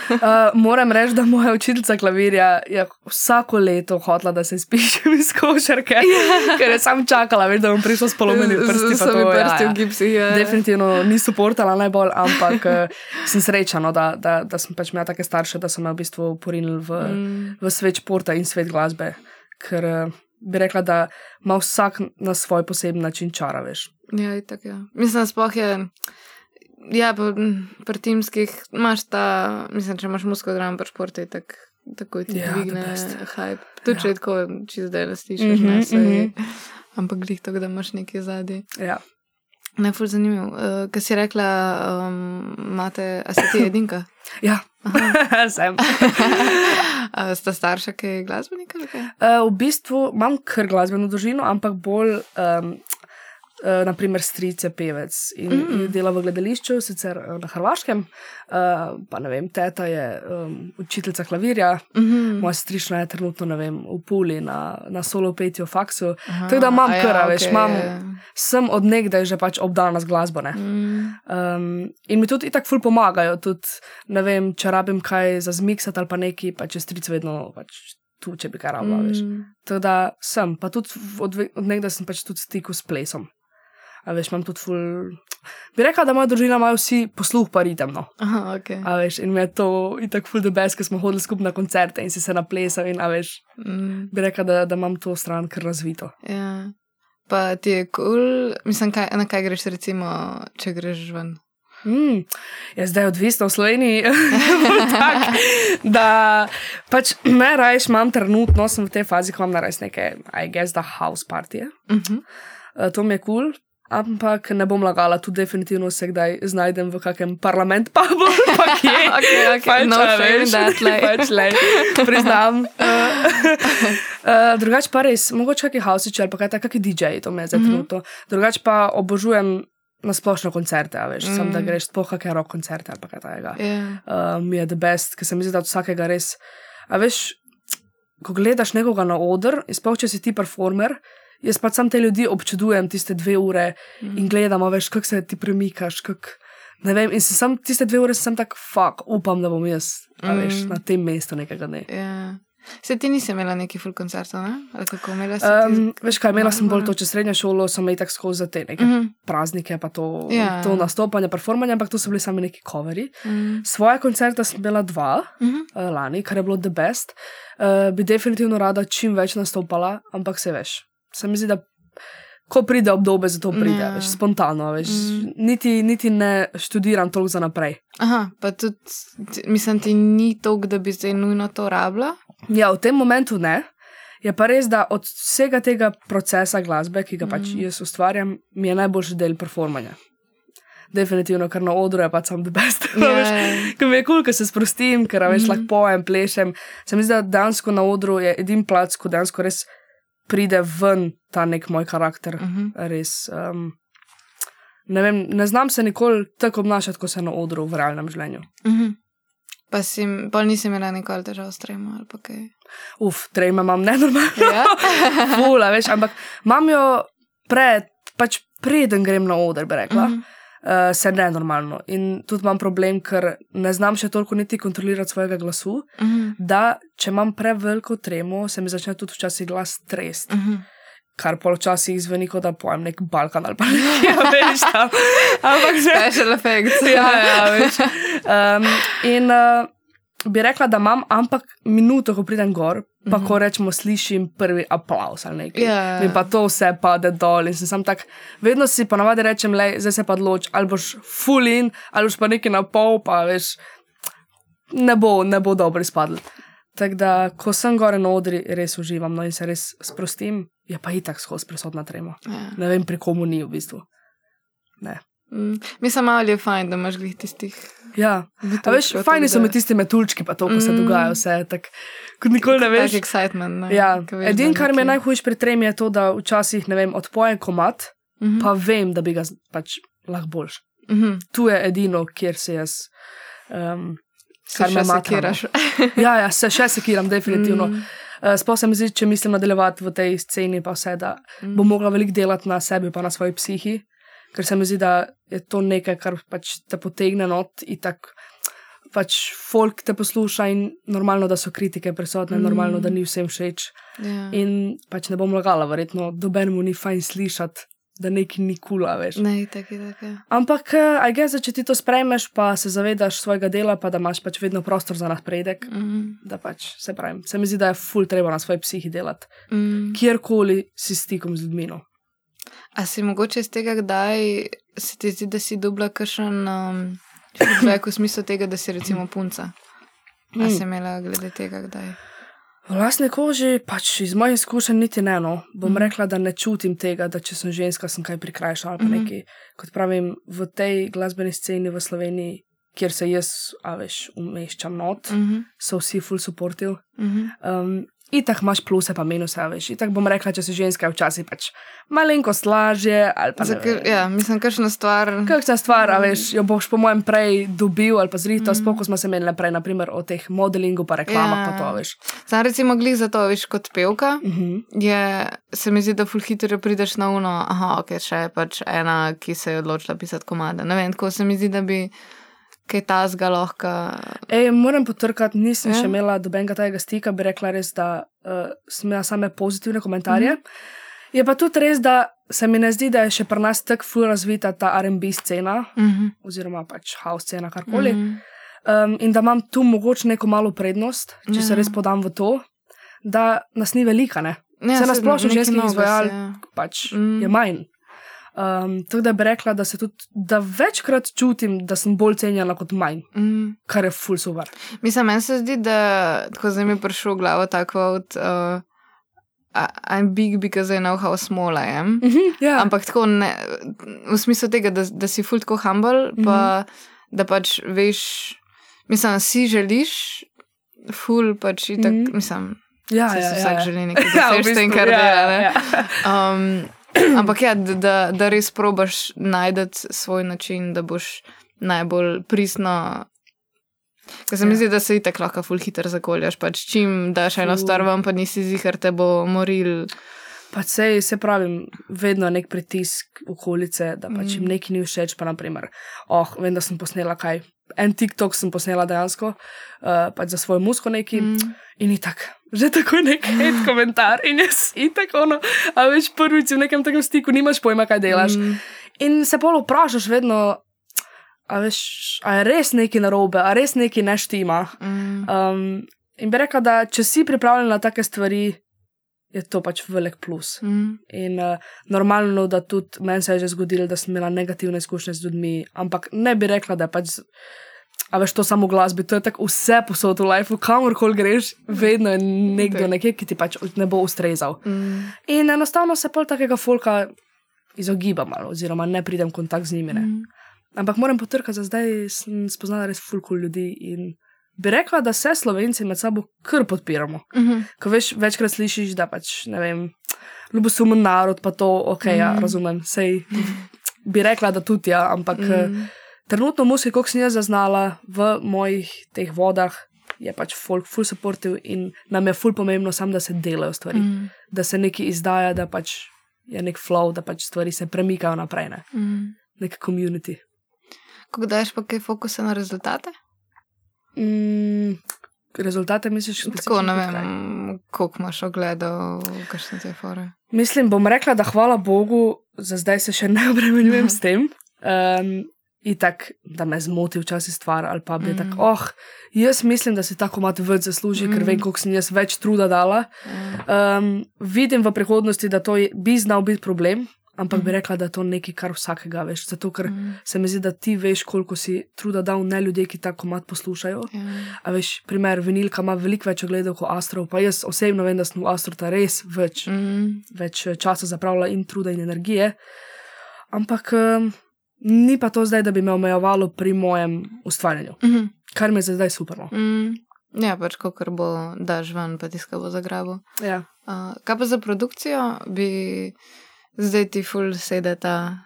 [0.09, 0.17] uh,
[0.65, 5.95] moram reči, da moja učiteljica klavirja je vsako leto hotla, da se spišem iz košarke,
[5.95, 6.57] yeah.
[6.57, 8.95] ker je sam čakala, veš, da bom prišla s polomljenimi prsti.
[8.95, 10.13] Z vsemi prsti ja, v gipsih.
[10.13, 10.31] Ja.
[10.35, 15.05] Definitivno niso portala najbolj, ampak uh, sem srečna, no, da, da, da sem pač imela
[15.05, 17.55] take starše, da so me v bistvu porinili v, mm.
[17.61, 19.15] v svet športa in svet glasbe.
[19.61, 19.85] Ker,
[20.41, 21.07] bi rekla, da
[21.45, 23.89] ima vsak na svoj poseben način čara, veš.
[24.17, 24.71] Ja, tako je.
[24.71, 24.85] Ja.
[24.93, 25.87] Mislim, sploh je.
[26.91, 27.33] Ja, pa
[27.85, 29.25] pri timskih imaš ta,
[29.71, 31.53] mislim, če imaš muskodram pri športu, tak,
[31.97, 33.61] takoj ti Ja, yeah, the dvigne hype.
[33.85, 34.11] Tudi če Ja.
[34.11, 34.35] je tako,
[34.67, 36.49] če zdaj le slišiš, Mhm, ne, saj, mhm.
[36.95, 38.65] ampak glih to, da imaš nekaj zadnji.
[38.79, 38.97] Ja.
[39.77, 40.51] Ne, ful zanimiv.
[40.51, 41.47] Uh, Kaj si rekla,
[42.07, 44.03] um, imate, a ste ti edinka?
[44.41, 44.59] ja.
[45.55, 45.75] sem.
[47.17, 48.79] A sta starša, ki je glasbenika?
[49.19, 52.77] Uh, v bistvu imam kar glasbeno družino, ampak bolj, um,
[53.63, 55.75] uh, naprimer, stric je pevec in Mm.
[55.75, 55.87] mm.
[55.87, 58.05] dela v gledališču, sicer uh, na Hrvaškem.
[58.47, 58.55] Uh,
[59.05, 62.39] pa ne vem, teta je um, učiteljica klavirja, Mhm.
[62.39, 66.15] moja strična je trenutno vem, v Puli na, na solo petju faksu.
[66.27, 67.99] Aha, Tako da imam ja, kar, veš, okej, imam- ja.
[68.33, 70.41] Sem od nekdaj že pač obdana z glasbo.
[70.41, 70.51] ne.
[70.51, 71.13] Mm.
[71.27, 71.65] Um,
[72.07, 73.67] in mi tudi tako ful pomagajo, tudi
[74.07, 77.67] ne vem, če rabim kaj za zmiksati ali pa neki, pa če stric vedno pač
[78.19, 78.97] tu, če bi kaj rabila.
[78.97, 79.11] Mm.
[79.27, 79.45] Mm.
[79.65, 83.27] Tako da sem, pa tudi od, od nekdaj sem pač tudi v stiku s plesom.
[84.05, 84.77] A veš, imam tudi ful.
[85.77, 87.93] Bi rekla, da moja družina ima vsi posluh pa ritem.
[87.93, 88.05] No.
[88.21, 88.69] Aha, ok.
[88.85, 89.67] A veš, in mi je to
[90.01, 93.07] itak ful debes, ker smo hodili skupaj na koncerte in si se naplesal in a
[93.07, 94.09] veš, Mm.
[94.13, 96.09] bi rekla, da, da imam to stran kar razvito.
[96.29, 96.71] Ja.
[97.29, 98.53] Pa ti je kul, cool.
[98.65, 100.09] mislim, kaj, na kaj greš, recimo,
[100.57, 101.35] če greš ven.
[101.85, 102.23] Mm,
[102.75, 104.03] je zdaj odvisno v Sloveniji.
[104.97, 105.17] tak,
[105.83, 106.47] da
[106.89, 110.81] pač najrajš imam trenutno, sem v tej fazi, ko imam najrajš neke, I guess, da
[110.81, 111.69] house partije.
[111.89, 112.21] Uh -huh.
[112.75, 113.51] Uh, to mi je kul.
[113.51, 113.53] Cool.
[113.91, 118.77] Ampak ne bom lagala, tudi definitivno se kdaj znajdem v kakem parlament, pa bo pa
[118.79, 118.93] kje.
[119.19, 121.51] Okej, Pač, no shame in veš, pač, lej,
[122.07, 122.63] priznam.
[122.81, 123.51] Uh,
[124.23, 127.43] uh, drugač pa res, mogoče kakšni hausiči ali pa kaj takega, kakšni DJ, to me
[127.43, 127.67] je zdaj Mhm.
[127.67, 127.97] trenutno.
[128.29, 129.65] Drugač pa obožujem
[130.01, 131.35] na splošno koncerte, a veš, mm.
[131.35, 131.65] sem da Mm.
[131.67, 133.51] greš sploh kakšne rock koncerte ali pa kaj takega.
[133.59, 133.81] Ja.
[134.05, 136.37] Uh, mi je the best, ker se mi zdi, da od vsakega res.
[136.89, 137.33] A veš,
[138.23, 140.95] ko gledaš nekoga na oder, sploh če si ti performer,
[141.41, 144.17] jaz pa sam te ljudi občudujem tiste dve ure Mhm.
[144.17, 146.29] in gledam, a veš, kako se ti premikaš, kako.
[146.83, 149.85] Ne vem, in se sam tiste dve ure sem tak, fuck, upam, da bom jaz,
[150.23, 150.69] a veš, Mm.
[150.69, 151.85] na tem mestu nekega dne.
[151.89, 152.37] ja.
[152.83, 154.53] Se ti nisi imela nekih full koncertov, ne?
[154.73, 155.45] Ali kako imela si?
[155.45, 158.65] Um, veš kaj, imela sem bolj to, če srednjo šolo sem itak skozi za te
[158.69, 159.07] neke uh -huh.
[159.25, 160.61] praznike, pa to, Ja.
[160.63, 163.09] to nastopanje, performanje, ampak to so bili sami neki coveri.
[163.25, 163.61] mm.
[163.65, 165.59] Svoje koncerte sem imela dva, -huh.
[165.75, 167.13] uh, lani, kar je bilo the best.
[167.59, 170.90] Uh, bi definitivno rada čim več nastopala, ampak se veš.
[171.13, 171.57] Se mi zdi, da
[172.47, 173.85] ko pride obdobje, zato pride, Ja.
[173.85, 173.95] yeah.
[173.95, 174.71] veš, spontano.
[174.71, 175.17] Veš, Mm.
[175.17, 175.33] mm.
[175.37, 177.75] niti, niti ne študiram toliko za naprej.
[177.99, 178.75] Aha, pa tudi,
[179.45, 182.15] mislim, ti ni toliko, da bi zdaj nujno to rabila.
[182.49, 183.63] Ja, v tem momentu ne.
[184.21, 187.59] Je pa res, da od vsega tega procesa glasbe, ki ga pač Mm.
[187.59, 189.95] jaz ustvarjam, mi je najboljši del performanja.
[190.91, 192.83] Definitivno, ker na odru je pač sam the best.
[192.93, 193.73] Ja, Veš, ja.
[193.79, 195.49] Ker mi je kul, cool, ker se sprostim, ker več Mhm.
[195.49, 196.53] lahko pojem, plešem.
[196.85, 199.63] Se mi zdi, da dejansko na odru je edini plac, ko dejansko res
[200.31, 202.35] pride ven ta nek moj karakter.
[202.35, 202.87] Uh -huh.
[202.87, 203.29] Res.
[203.29, 203.71] Um,
[204.85, 208.41] ne, vem, ne znam se nikoli tako obnašati, kot se na odru v realnem življenju.
[208.65, 208.93] Uh -huh.
[209.71, 212.49] Pa si, pa nisi imela nikoli težav s trema ali kaj.
[212.99, 214.51] Uf, trejme imam nenormalno.
[214.53, 214.65] Ja?
[215.35, 216.11] Fula, veš, ampak
[216.45, 217.03] imam jo
[217.49, 217.83] pred,
[218.17, 220.07] pač preden grem na oder, bi rekla.
[220.07, 220.21] Mhm.
[220.63, 221.79] Uh, se ne normalno.
[221.87, 226.33] In tudi imam problem, ker ne znam še toliko niti kontrolirati svojega glasu, Uh -huh.
[226.37, 230.57] da če imam preveliko tremo, se mi začne tudi včasih glas trest, Uh -huh.
[231.15, 234.89] kar pa včasih zveni kot da pojem nek Balkan ali pa nekaj, a veš tam.
[235.41, 236.09] Ampak že.
[236.09, 236.81] Special effects.
[236.95, 237.73] ja, ja, veš.
[238.25, 238.63] Um,
[239.03, 239.65] in uh,
[240.25, 243.27] bi rekla, da imam, ampak minuto, ko pridem gor, pa Mhm.
[243.27, 245.63] ko rečemo, slišim prvi aplaus ali nekaj.
[245.63, 246.03] Ja.
[246.03, 248.05] In pa to vse pade dol in sem sam tak,
[248.41, 252.17] vedno si ponavadi rečem, le, zdaj se pa odloč, ali boš full in, ali boš
[252.17, 253.57] pa nekaj na pol, pa veš,
[254.73, 256.17] ne bo, ne bo dobro izpadlo.
[256.77, 260.77] Tako da, ko sem gore na odri, res uživam no, in se res sprostim, je
[260.79, 262.15] pa itak skozi prisotna trema.
[262.25, 262.51] Ja.
[262.57, 263.81] Ne vem, pri komu ni v bistvu.
[264.81, 264.99] Ne.
[265.31, 265.57] Mm.
[265.81, 267.55] Mislim, malo je fajn, da imaš glih tistih.
[267.95, 268.27] Ja,
[268.65, 270.77] a veš, fajni so mi tisti metuljčki, pa to, ko se Mm.
[270.77, 271.69] dogaja vse, tako
[272.19, 272.91] kot nikoli ne veš.
[272.91, 273.59] Tak excitement.
[273.59, 273.75] Ne?
[273.75, 276.75] Ja, veš, da edino, kar mi je najhujše pri tremi, je to, da včasih, ne
[276.75, 277.83] vem, odpojem komat,
[278.21, 278.39] Mhm.
[278.39, 280.53] pa vem, da bi ga pač lahko boljš.
[280.89, 281.13] Mhm.
[281.31, 282.71] Tu je edino, kjer se jaz.
[283.49, 283.97] Um,
[284.57, 284.85] kar me no.
[284.85, 285.45] sekiraš.
[285.97, 287.67] Ja, ja, se še sekiram, definitivno.
[287.67, 287.73] Mm.
[287.73, 287.83] Mm.
[288.23, 291.55] Uh, Sploh se mi zdi, če mislim nadaljevati v tej sceni, pa vse, da Mm.
[291.55, 293.81] bom mogla veliko delati na sebi, pa na svoji psihi,
[294.35, 298.09] ker se mi zdi, da je to nekaj, kar pač te potegne not in tako.
[298.91, 302.39] Pač folk te posluša in normalno, da so kritike prisotne, mm.
[302.41, 302.43] Mm.
[302.49, 303.69] normalno, da ni vsem všeč.
[304.03, 304.29] Ja.
[304.35, 307.67] In pač ne bom lagala, verjetno dobenemu ni fajn slišati,
[308.01, 309.19] da nekaj ni kula, veš.
[309.23, 310.17] Ne, tako je, tako je.
[310.33, 310.73] Ampak,
[311.05, 314.41] aj gess, če ti to sprejmeš, pa se zavedaš svojega dela, pa da imaš pač
[314.41, 316.01] vedno prostor za napredek, Mhm.
[316.25, 317.21] da pač se pravim.
[317.23, 319.93] Se mi zdi, da je ful treba na svoji psihi delati, Mm.
[319.93, 321.67] kjerkoli si stikom z ljudmi.
[321.67, 321.79] No.
[322.75, 324.47] A si mogoče iz tega, kdaj
[324.77, 326.77] se ti zdi, da si dubla kakšen um,
[327.37, 329.51] feedback v smislu tega, da si recimo punca?
[330.39, 331.89] A si imela glede tega, kdaj?
[332.69, 335.41] V lastni koži, pač iz mojih izkušenj, niti ne eno.
[335.53, 335.77] Bom mm.
[335.77, 338.93] rekla, da ne čutim tega, da če sem ženska, sem kaj prikrajšala ali pa Mhm.
[339.03, 339.21] nekaj.
[339.57, 342.43] Kot pravim, v tej glasbeni sceni v Sloveniji,
[342.77, 343.27] kjer se jaz,
[343.63, 346.71] a veš, umeščam not, Uh -huh, so vsi full supportive.
[346.71, 347.27] uh -huh.
[347.43, 349.69] Um, Itak imaš pluse, pa minuse, veš.
[349.69, 351.51] Itak bom rekla, če si ženska, včasih pač
[351.89, 353.11] malenkost lažje.
[353.39, 355.11] Zakaj, ja, mislim, kakšna stvar.
[355.27, 358.57] Kakšna stvar, a veš, jo boš po mojem prej dobil ali pa zrihtal, Mm.
[358.57, 358.61] mm.
[358.61, 361.45] spoko smo se imeli prej, naprimer o teh modelingu, pa reklamah, Ja.
[361.51, 361.95] pa to, veš.
[362.25, 364.63] Sam recimo glih za to, veš, kot pevka, Uh -huh.
[364.71, 368.61] je, se mi zdi, da ful hitro prideš na uno, aha, ok, še je pač
[368.67, 370.63] ena, ki se je odločila pisati komade.
[370.65, 371.89] Ne vem, tako se mi zdi, da bi
[372.67, 373.67] kaj tazga lahko.
[374.29, 375.77] Ej, moram potrkati, nisem Ja.
[375.77, 378.31] še imela dobenega tajega stika, bi rekla res, da uh,
[378.67, 380.29] sem imela same pozitivne komentarje.
[380.29, 380.41] Mm Mhm.
[380.41, 380.77] -hmm.
[381.13, 383.83] Je pa tudi res, da se mi ne zdi, da je še pri nas tako
[383.83, 386.09] ful razvita ta RB scena, Uh -huh.
[386.23, 387.93] oziroma pač house scena, karkoli.
[387.93, 388.15] Mm Mhm.
[388.65, 388.85] -hmm.
[388.85, 391.41] um, in da imam tu mogoče neko malo prednost, če Ja.
[391.41, 392.39] se res podam v to,
[393.03, 394.35] da nas ni velika, ne.
[394.61, 396.33] Ja, Se na saj splošno nekaj ženskih se, ja.
[396.55, 396.97] pač Mm.
[396.99, 397.21] mm.
[397.21, 397.57] je manj.
[398.33, 402.55] Um, tako da bi rekla, da se tudi, da večkrat čutim, da sem bolj cenjena
[402.55, 403.55] kot manj, Mm.
[403.65, 404.47] kar je ful super.
[404.81, 405.77] Mislim, meni se zdi, da
[406.29, 408.15] tako zdaj mi je prišel v glavo tako od.
[408.15, 408.61] Uh,
[409.85, 411.99] I'm big because I know how small I am.
[412.39, 412.61] Ja.
[412.61, 413.35] Ampak tako ne,
[414.07, 416.63] v smislu tega, da, da si ful tako humble, pa
[417.11, 417.99] da pač veš,
[418.87, 420.23] mislim, si želiš,
[420.93, 422.15] ful pač itak, Mhm.
[422.15, 422.55] mislim,
[422.89, 423.59] Ja, ja, si ja, vsak ja.
[423.61, 425.27] želi nekaj Ja, v bistvu, kar ja, dela.
[425.27, 425.39] ne.
[425.43, 425.51] ja.
[426.05, 426.63] Um,
[427.19, 431.21] ampak ja, da- da, res probaš najti svoj način, da boš
[431.59, 433.05] najbolj pristno.
[434.29, 434.57] Ker se mi Ja.
[434.57, 436.35] zdi, da se itak lahko ful hitro zakoljaš.
[436.35, 439.85] Pač čim daš eno stvar ven, pa nisi zihar, te bo moril.
[440.51, 444.51] Pač sej, se pravim, vedno je nek pritisk okolice, da pač jim Mm.
[444.51, 445.69] nekaj ni všeč, pa naprimer,
[446.09, 447.41] oh, vem, da sem posnela kaj.
[447.77, 451.53] En TikTok sem posnela dejansko, uh, pač za svoj musko neki mm.
[451.81, 452.21] In ni tako.
[452.53, 455.39] Že tako je nek hate komentar in jaz in tako ono,
[455.75, 458.35] a veš prvič v nekem takem stiku, nimaš pojma, kaj delaš.
[458.37, 458.59] Mm.
[458.99, 460.61] In se pol vprašaš vedno,
[461.47, 461.79] a veš,
[462.23, 464.59] a je res nekaj narobe, a res nekaj ne štima.
[464.77, 465.23] Mm.
[465.25, 465.63] Um,
[466.21, 468.51] in bi rekla, da če si pripravljen na take stvari,
[469.33, 470.59] je to pač velik plus.
[470.61, 470.99] Mm.
[471.13, 475.13] In uh, normalno, da tudi meni se je že zgodilo, da sem imela negativne izkušnje
[475.13, 477.19] z ljudmi, ampak ne bi rekla, da je pač.
[478.11, 481.53] A veš, to samo v glasbi, to je tako vse posod v lifeu, kamorkoli greš,
[481.67, 482.19] vedno je
[482.59, 484.59] nekdo nekje, ki ti pač ne bo ustrezal.
[484.67, 485.11] Mm.
[485.31, 487.07] In enostavno se pol takega folka
[487.79, 489.95] izogibam, malo, oziroma ne pridem v kontakt z njimi.
[489.95, 490.01] Ne.
[490.01, 490.23] Mm.
[490.75, 494.13] Ampak moram potrkati, da zdaj sem spoznala res fulkul ljudi in
[494.61, 497.19] bi rekla, da se slovenci med sabo kar podpiramo.
[497.35, 497.61] Mhm.
[497.81, 499.85] Ko veš, večkrat slišiš, da pač ne vem,
[500.53, 502.17] ljubosumen narod, pa to, ok, mm.
[502.17, 502.41] ja, Mhm.
[502.41, 502.81] razumem.
[502.85, 503.23] Sej
[504.05, 505.71] bi rekla, da tudi ja, ampak mm.
[505.71, 505.87] Mm.
[506.27, 509.73] trenutno muski, koliko sem jaz zaznala v mojih teh vodah,
[510.19, 513.99] je pač folk, full supportive in nam je full pomembno sam, da se delajo stvari,
[513.99, 514.03] mm.
[514.21, 514.29] Mm.
[514.51, 515.95] da se nekaj izdaja, da pač
[516.45, 518.83] je nek flow, da pač stvari se premikajo naprej, ne?
[518.93, 519.33] Mm.
[519.61, 520.35] nek community.
[521.31, 523.11] Ko daš pa kaj fokusa na rezultate?
[524.17, 524.97] Mm,
[525.57, 526.43] rezultate misliš?
[526.43, 530.31] Tako, specifično ne vem, koliko imaš ogledov, kakšne te fore.
[530.51, 534.49] Mislim, bom rekla, da hvala Bogu, za zdaj se še ne obremenjujem s tem.
[534.81, 535.43] Um,
[535.81, 538.33] in tako, da me zmoti včasih stvar, ali pa bi mm.
[538.33, 538.37] Mm.
[538.37, 538.81] tako, oh,
[539.33, 541.33] jaz mislim, da si tako mat več zasluži, mm.
[541.33, 541.45] ker Mm.
[541.45, 543.03] vem, koliko sem jaz več truda dala.
[543.25, 543.97] Ja.
[543.97, 547.07] Um, vidim v prihodnosti, da to je, bi znal biti problem,
[547.41, 547.63] ampak mm.
[547.63, 547.75] bi Mhm.
[547.75, 549.47] rekla, da je to nekaj, kar vsakega veš.
[549.47, 549.97] Zato, ker mm.
[549.99, 550.13] Mm.
[550.23, 553.47] se mi zdi, da ti veš, koliko si truda dal, ne ljudje, ki tako mat
[553.47, 554.01] poslušajo.
[554.13, 554.21] Ja.
[554.63, 558.25] A veš, primer, vinilka ima veliko več ogledov kot Astro, pa jaz osebno vem, da
[558.25, 560.21] sem v Astro ta res več Mm.
[560.33, 562.53] več eh, časa zapravila in truda in energije.
[563.51, 564.31] Ampak um,
[564.81, 568.25] ni pa to zdaj, da bi me omejevalo pri mojem ustvarjanju, Mhm.
[568.53, 569.37] kar mi je za zdaj super.
[569.37, 569.49] No.
[569.51, 569.95] Mm.
[570.33, 571.27] Ja, pač, ko bo
[571.59, 573.19] daš ven, pa tiska bo zagrabo.
[573.41, 573.63] Ja.
[573.83, 576.13] Uh, kaj pa za produkcijo, bi
[576.77, 578.37] zdaj ti ful sede ta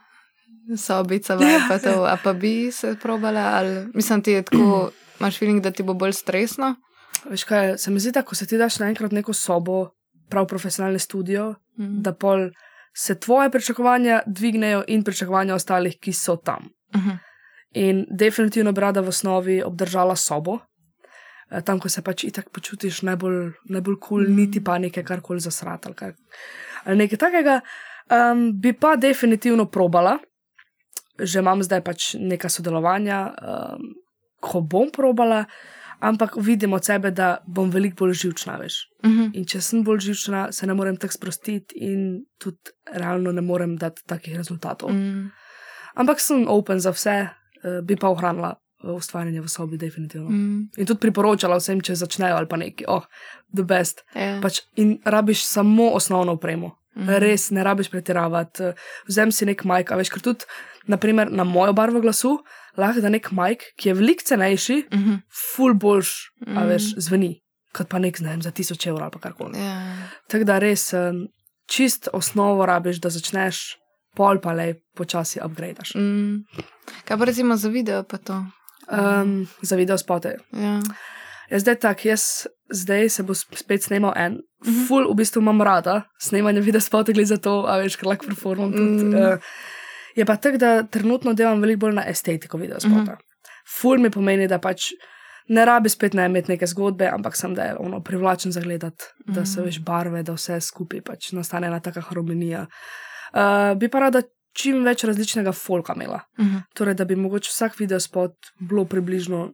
[0.77, 5.37] sobica, vaj, pa to, a pa bi se probala, ali mislim, ti je tako, imaš
[5.39, 6.75] feeling, da ti bo bolj stresno?
[7.25, 9.89] Veš kaj, se mi zdi, da ko se ti daš naenkrat neko sobo,
[10.29, 12.01] prav profesionalni studio, Mm.
[12.01, 12.49] da pol
[12.93, 16.69] se tvoje pričakovanja dvignejo in pričakovanja ostalih, ki so tam.
[16.95, 17.09] Mhm.
[17.71, 20.59] In definitivno bi rada v osnovi obdržala sobo,
[21.51, 24.35] eh, tam, ko se pač itak počutiš najbolj, najbolj kul, cool, Mm.
[24.35, 26.13] niti panike, karkoli zasrat ali, kar,
[26.85, 27.59] ali nekaj takega.
[28.05, 30.17] Um, bi pa definitivno probala,
[31.19, 33.95] že imam zdaj pač neka sodelovanja, um,
[34.39, 35.45] ko bom probala,
[35.99, 38.75] ampak vidim od sebe, da bom veliko bolj živčna, veš.
[39.03, 39.31] Uh -huh.
[39.33, 43.77] In če sem bolj živčna, se ne morem tako sprostiti in tudi realno ne morem
[43.77, 44.89] dati takih rezultatov.
[44.89, 45.31] mm.
[45.95, 50.29] Ampak sem open za vse, eh, bi pa ohranila eh, ustvarjanje v sobi, definitivno.
[50.29, 50.69] Mm.
[50.77, 53.03] In tudi priporočala vsem, če začnejo ali pa neki, oh,
[53.55, 54.03] the best.
[54.15, 54.39] Ja.
[54.41, 56.75] Pač in rabiš samo osnovno opremo.
[56.95, 57.09] Mhm.
[57.17, 58.63] Res ne rabiš pretiravati.
[59.07, 60.45] Vzem si nek majk, a veš, ker tudi
[60.87, 62.37] naprimer, na mojo barvo glasu
[62.77, 65.19] lahko da nek majk, ki je veliko cenejši, Uh -huh.
[65.55, 66.09] ful boljš,
[66.47, 66.67] a Mhm.
[66.67, 67.41] veš, zveni,
[67.73, 69.59] kot pa nek znajem za tisoč evrov ali karkoli.
[69.59, 69.97] ja.
[70.27, 71.27] Tako da res em,
[71.67, 73.75] čist osnovo rabiš, da začneš,
[74.15, 75.95] pol pa le počasi upgradaš.
[75.95, 76.45] mm.
[77.05, 78.45] Kaj pa recimo za video, pa to?
[78.87, 80.37] Um, za video spote.
[80.53, 80.81] Ja.
[81.51, 84.39] Ja, zdaj tak, jaz zdaj se bo sp- spet snimal en.
[84.65, 84.85] Mhm.
[84.87, 88.25] Ful, v bistvu imam rada snemanje video spotov, glede za to, a veš, ker lahko
[88.25, 89.03] performam tudi.
[89.03, 89.13] Mm.
[89.15, 89.37] Uh,
[90.15, 93.13] je pa tako, da trenutno delam veliko bolj na estetiko video spota.
[93.13, 93.21] Mhm.
[93.71, 94.91] Ful mi pomeni, da pač
[95.47, 99.03] ne rabi spet ne imeti neke zgodbe, ampak sem da je ono privlačen za gledati,
[99.25, 99.65] da so Mhm.
[99.65, 102.65] veš barve, da vse skupaj pač nastane ena taka harmonija.
[103.33, 104.21] Uh, bi pa rada
[104.53, 106.21] čim več različnega folka imela.
[106.37, 106.61] Uh -huh.
[106.73, 109.51] Torej, da bi mogoče vsak video spot bilo približno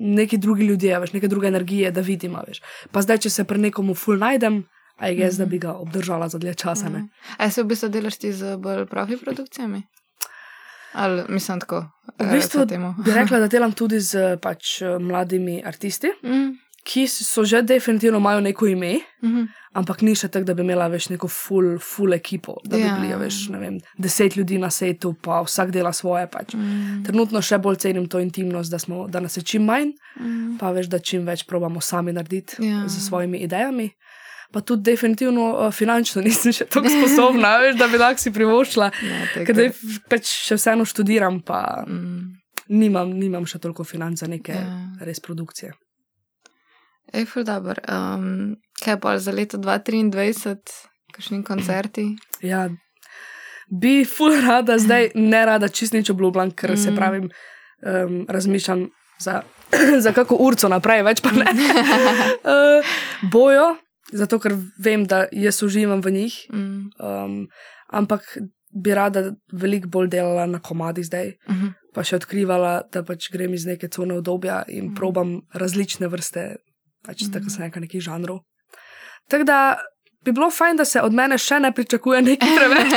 [0.00, 2.36] neki drugi ljudje, veš, neke druge energije, da vidim.
[2.46, 2.62] Veš.
[2.90, 4.64] Pa zdaj, če se pri nekomu ful najdem,
[4.96, 6.88] a je jaz, da bi ga obdržala za dlje časa.
[6.88, 7.06] Ne?
[7.38, 9.82] A se v bistvu delaš ti z bolj profi produkcijami?
[10.92, 11.84] Ali mislim tako?
[12.18, 12.94] V eh, bistvu to temo?
[13.04, 18.40] bi rekla, da delam tudi z pač, mladimi artisti, Mm, ki so že definitivno imajo
[18.40, 19.44] neko ime, mhm.
[19.72, 22.96] Ampak ni še tako, da bi imela več neko full, full ekipo, da bi Ja.
[22.96, 26.26] bili, a veš, ne vem, deset ljudi na setu, pa vsak dela svoje.
[26.26, 26.54] Pač.
[26.54, 30.56] Mm, Trenutno še bolj cenim to intimnost, da, smo, da nas je čim manj, mm.
[30.58, 32.82] pa veš, da čim več probamo sami narediti Ja.
[32.86, 33.90] z svojimi idejami.
[34.52, 38.88] Pa tudi definitivno uh, finančno nisem še tako sposobna, veš, da bi lahko si privoščila.
[38.90, 39.44] Ja.
[39.46, 39.70] Ker zdaj
[40.10, 42.34] pač še vseeno študiram, pa Mm.
[42.68, 44.66] nimam, nimam še toliko financ za neke Ja.
[45.00, 45.70] res produkcije.
[47.12, 47.78] Ej, ful dobr.
[47.90, 48.54] Um,
[48.84, 50.56] kaj pa za leto 2023,
[51.14, 52.16] kakšni koncerti?
[52.42, 52.68] Ja,
[53.70, 56.76] bi ful rada, zdaj ne rada čist nič obljubljam, ker mm.
[56.76, 57.28] se pravim,
[57.82, 59.42] um, razmišljam za,
[60.04, 61.46] za kako urco naprej, več pa ne.
[61.50, 62.94] uh,
[63.32, 63.76] bojo,
[64.12, 66.90] zato ker vem, da jaz uživam v njih, Mm.
[66.98, 67.46] um,
[67.90, 68.38] ampak
[68.70, 71.32] bi rada veliko bolj delala na komadi zdaj.
[71.50, 71.66] Mhm.
[71.94, 74.90] Pa še odkrivala, da pač grem iz neke cone obdobja in Mhm.
[74.92, 74.94] mm.
[74.94, 76.56] probam različne vrste,
[77.02, 77.26] pač mm.
[77.26, 77.32] Mhm.
[77.34, 78.38] tako se nekaj nekih žanrov.
[79.28, 79.76] Tako da
[80.22, 82.92] bi bilo fajn, da se od mene še ne pričakuje nekaj preveč.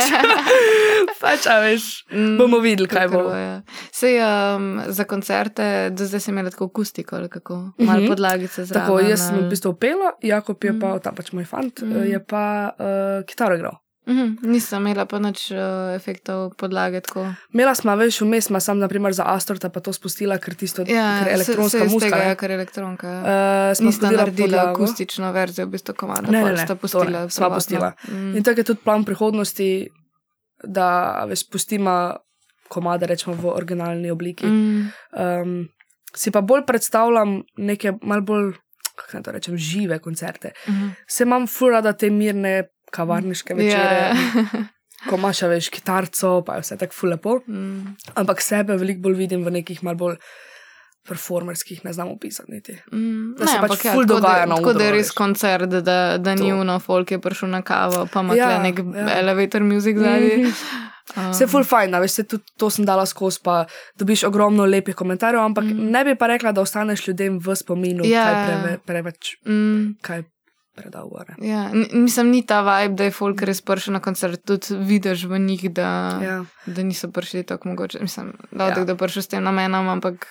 [1.20, 3.22] pač, a veš, Mm, bomo videli, kaj bo.
[3.30, 3.62] Ja.
[3.90, 8.08] Sej um, za koncerte, do zdaj sem imela tako akustiko ali kako, malo Mhm.
[8.08, 8.82] podlagice zraven.
[8.82, 10.80] Tako, jaz sem v bistvu pela, Jakob je Mm.
[10.80, 12.04] pa, ta pač moj fant, Mm.
[12.06, 12.84] je pa uh,
[13.24, 13.78] kitaro igral.
[14.06, 17.00] Mhm, nisem imela pa nič uh, efektov podlage.
[17.00, 17.24] Tako.
[17.56, 21.22] Imela smo več vmes, ma sem naprimer za Astorta pa to spustila, ker tisto Ja,
[21.24, 22.18] ker elektronska se, se muzika.
[22.18, 23.08] Ja, ker elektronka.
[23.08, 24.70] Uh, Uh, smo Nista naredila podlago.
[24.84, 26.30] akustično verzijo, v bistvu komada.
[26.30, 27.24] Ne, ne, ne, sta to pustila.
[27.24, 27.92] ne, sva pustila.
[28.08, 28.36] Mm.
[28.36, 29.88] In tako je tudi plan prihodnosti,
[30.64, 30.88] da
[31.28, 32.16] veš, spustimo
[32.68, 34.46] komade, rečemo v originalni obliki.
[34.46, 34.92] Mm.
[35.16, 35.68] Um,
[36.16, 38.52] si pa bolj predstavljam neke mal bolj,
[38.94, 40.52] kako naj to rečem, žive koncerte.
[40.68, 40.88] Mhm.
[41.08, 44.64] Se imam ful rada te mirne kavarniške večere, Ja.
[45.08, 47.38] ko imaš, a veš, kitarco, pa je vse tako ful lepo.
[47.44, 47.94] Mm.
[48.14, 50.16] Ampak sebe veliko bolj vidim v nekih mal bolj
[51.04, 52.72] performerskih, ne znam opisati niti.
[52.92, 55.14] Mm, Da se pač ful tako dogaja na tako da je odru, res veš.
[55.14, 58.78] koncert, da, da ni uno, folk je prišel na kavo, pa ima Ja, ja, nek
[58.78, 59.00] ja.
[59.02, 59.18] ja.
[59.18, 60.36] elevator music zadnji.
[60.38, 60.52] Mhm.
[61.16, 64.64] Um, Vse je full fajn, veš, se tudi to sem dala skozi, pa dobiš ogromno
[64.64, 65.90] lepih komentarjev, ampak mm.
[65.90, 68.24] ne bi pa rekla, da ostaneš ljudem v spominu, Ja.
[68.24, 70.22] kaj preve, preveč, Mm, kaj
[70.74, 71.34] predal gore.
[71.40, 71.70] ja.
[71.92, 75.70] Mislim, ni ta vibe, da je folk res prišel na koncert, tudi vidiš v njih,
[75.72, 75.88] da,
[76.20, 76.36] ja.
[76.66, 77.98] Da niso prišli tako mogoče.
[78.00, 78.74] Mislim, da Ja.
[78.74, 78.84] ja.
[78.84, 80.26] da prišel s tem namenom, ampak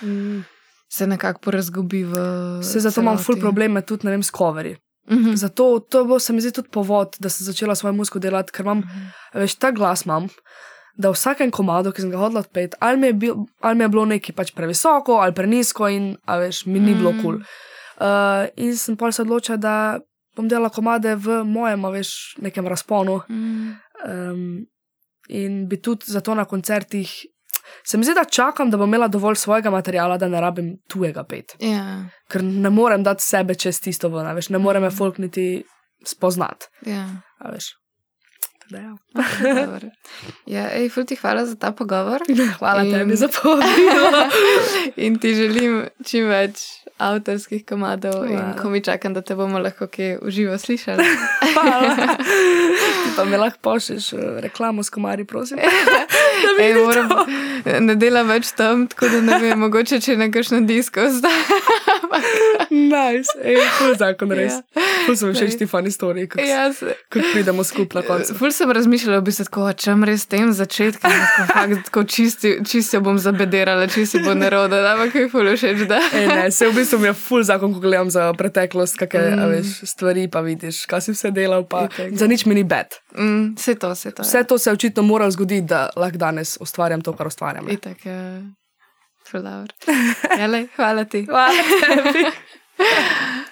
[0.00, 0.42] Mm.
[0.88, 2.14] se nekako porazgubi v.
[2.62, 3.40] Se zato imam full celoti.
[3.40, 4.76] probleme tudi, ne vem, s coveri.
[5.04, 5.34] Mhm.
[5.34, 8.62] Zato to bo se mi zdi tudi povod, da sem začela svojo muziko delati, ker
[8.62, 9.06] imam, Mhm.
[9.32, 10.28] a veš, ta glas imam.
[10.94, 13.84] Da v vsakem komadu, ki sem ga hodila odpeti, ali, mi je bil- ali mi
[13.84, 17.22] je bilo nekaj pač previsoko ali prenisko, in veš, mi ni bilo Mm.
[17.22, 17.32] kul.
[17.32, 17.42] Cool.
[17.94, 18.04] Uh,
[18.56, 19.98] in sem pa se odločila, da
[20.36, 23.20] bom delala komade v mojem, veš, nekem razponu.
[23.28, 23.72] Mm.
[24.02, 24.66] Um,
[25.28, 27.10] in bi tudi zato na koncertih,
[27.84, 31.24] se mi zdi, da čakam, da bom imela dovolj svojega materiala, da ne rabim tujega
[31.24, 31.54] pet.
[31.60, 34.96] Ja, Ker ne morem dati sebe čez tisto ven, veš, ne more me Mhm.
[34.96, 35.62] folk niti
[36.04, 36.66] spoznati.
[36.86, 37.06] ja.
[37.38, 37.64] a veš.
[38.70, 38.96] Da, ja.
[39.56, 39.88] Dobro.
[40.46, 42.22] Ja, ej, ful ti hvala za ta pogovor.
[42.58, 44.28] Hvala In- tebi za povabilo.
[44.96, 46.62] In ti želim čim več
[47.02, 48.56] avtorskih komadov, in Hvala.
[48.62, 51.04] ko mi čakam, da te bomo lahko kje uživo slišali.
[51.54, 51.96] Hvala.
[53.16, 55.58] Pa mi lahko pošlješ eh, reklamo s komari, prosim.
[56.60, 57.08] Ej, moram,
[57.86, 61.40] ne delam več tam, tako da ne vem, mogoče če na kakšno disko zdaj.
[62.70, 64.52] Nice, ej, ful zakon res.
[64.52, 64.82] Ja.
[65.06, 68.34] Ful sem všeč ti fani storiji, kako Ja, se- kako pridemo skupaj na koncu.
[68.38, 71.10] Ful sem razmišljala, da bi se tako, čem res tem začetkom,
[71.48, 76.00] tako, tako čisti, čisto bom zabedirala, čisto bo neroda, ampak je ful všeč, da.
[76.14, 79.50] Ej, ne, se v bistvu mi je ful zakon, ko gledam za preteklost, kakšne mm.
[79.50, 82.14] veš, stvari pa vidiš, kaj si vse delal, pa Itak.
[82.14, 82.94] za nič mi ni bed.
[83.18, 84.22] Mm, vse to, vse to.
[84.22, 87.66] Vse to se je očitno moralo zgoditi, da lahko danes ustvarjam to, kar ustvarjam.
[87.68, 87.78] Ne?
[87.78, 88.18] Itak, ja.
[90.38, 91.24] Jale, hvala ti.
[91.30, 92.26] Hvala tebi.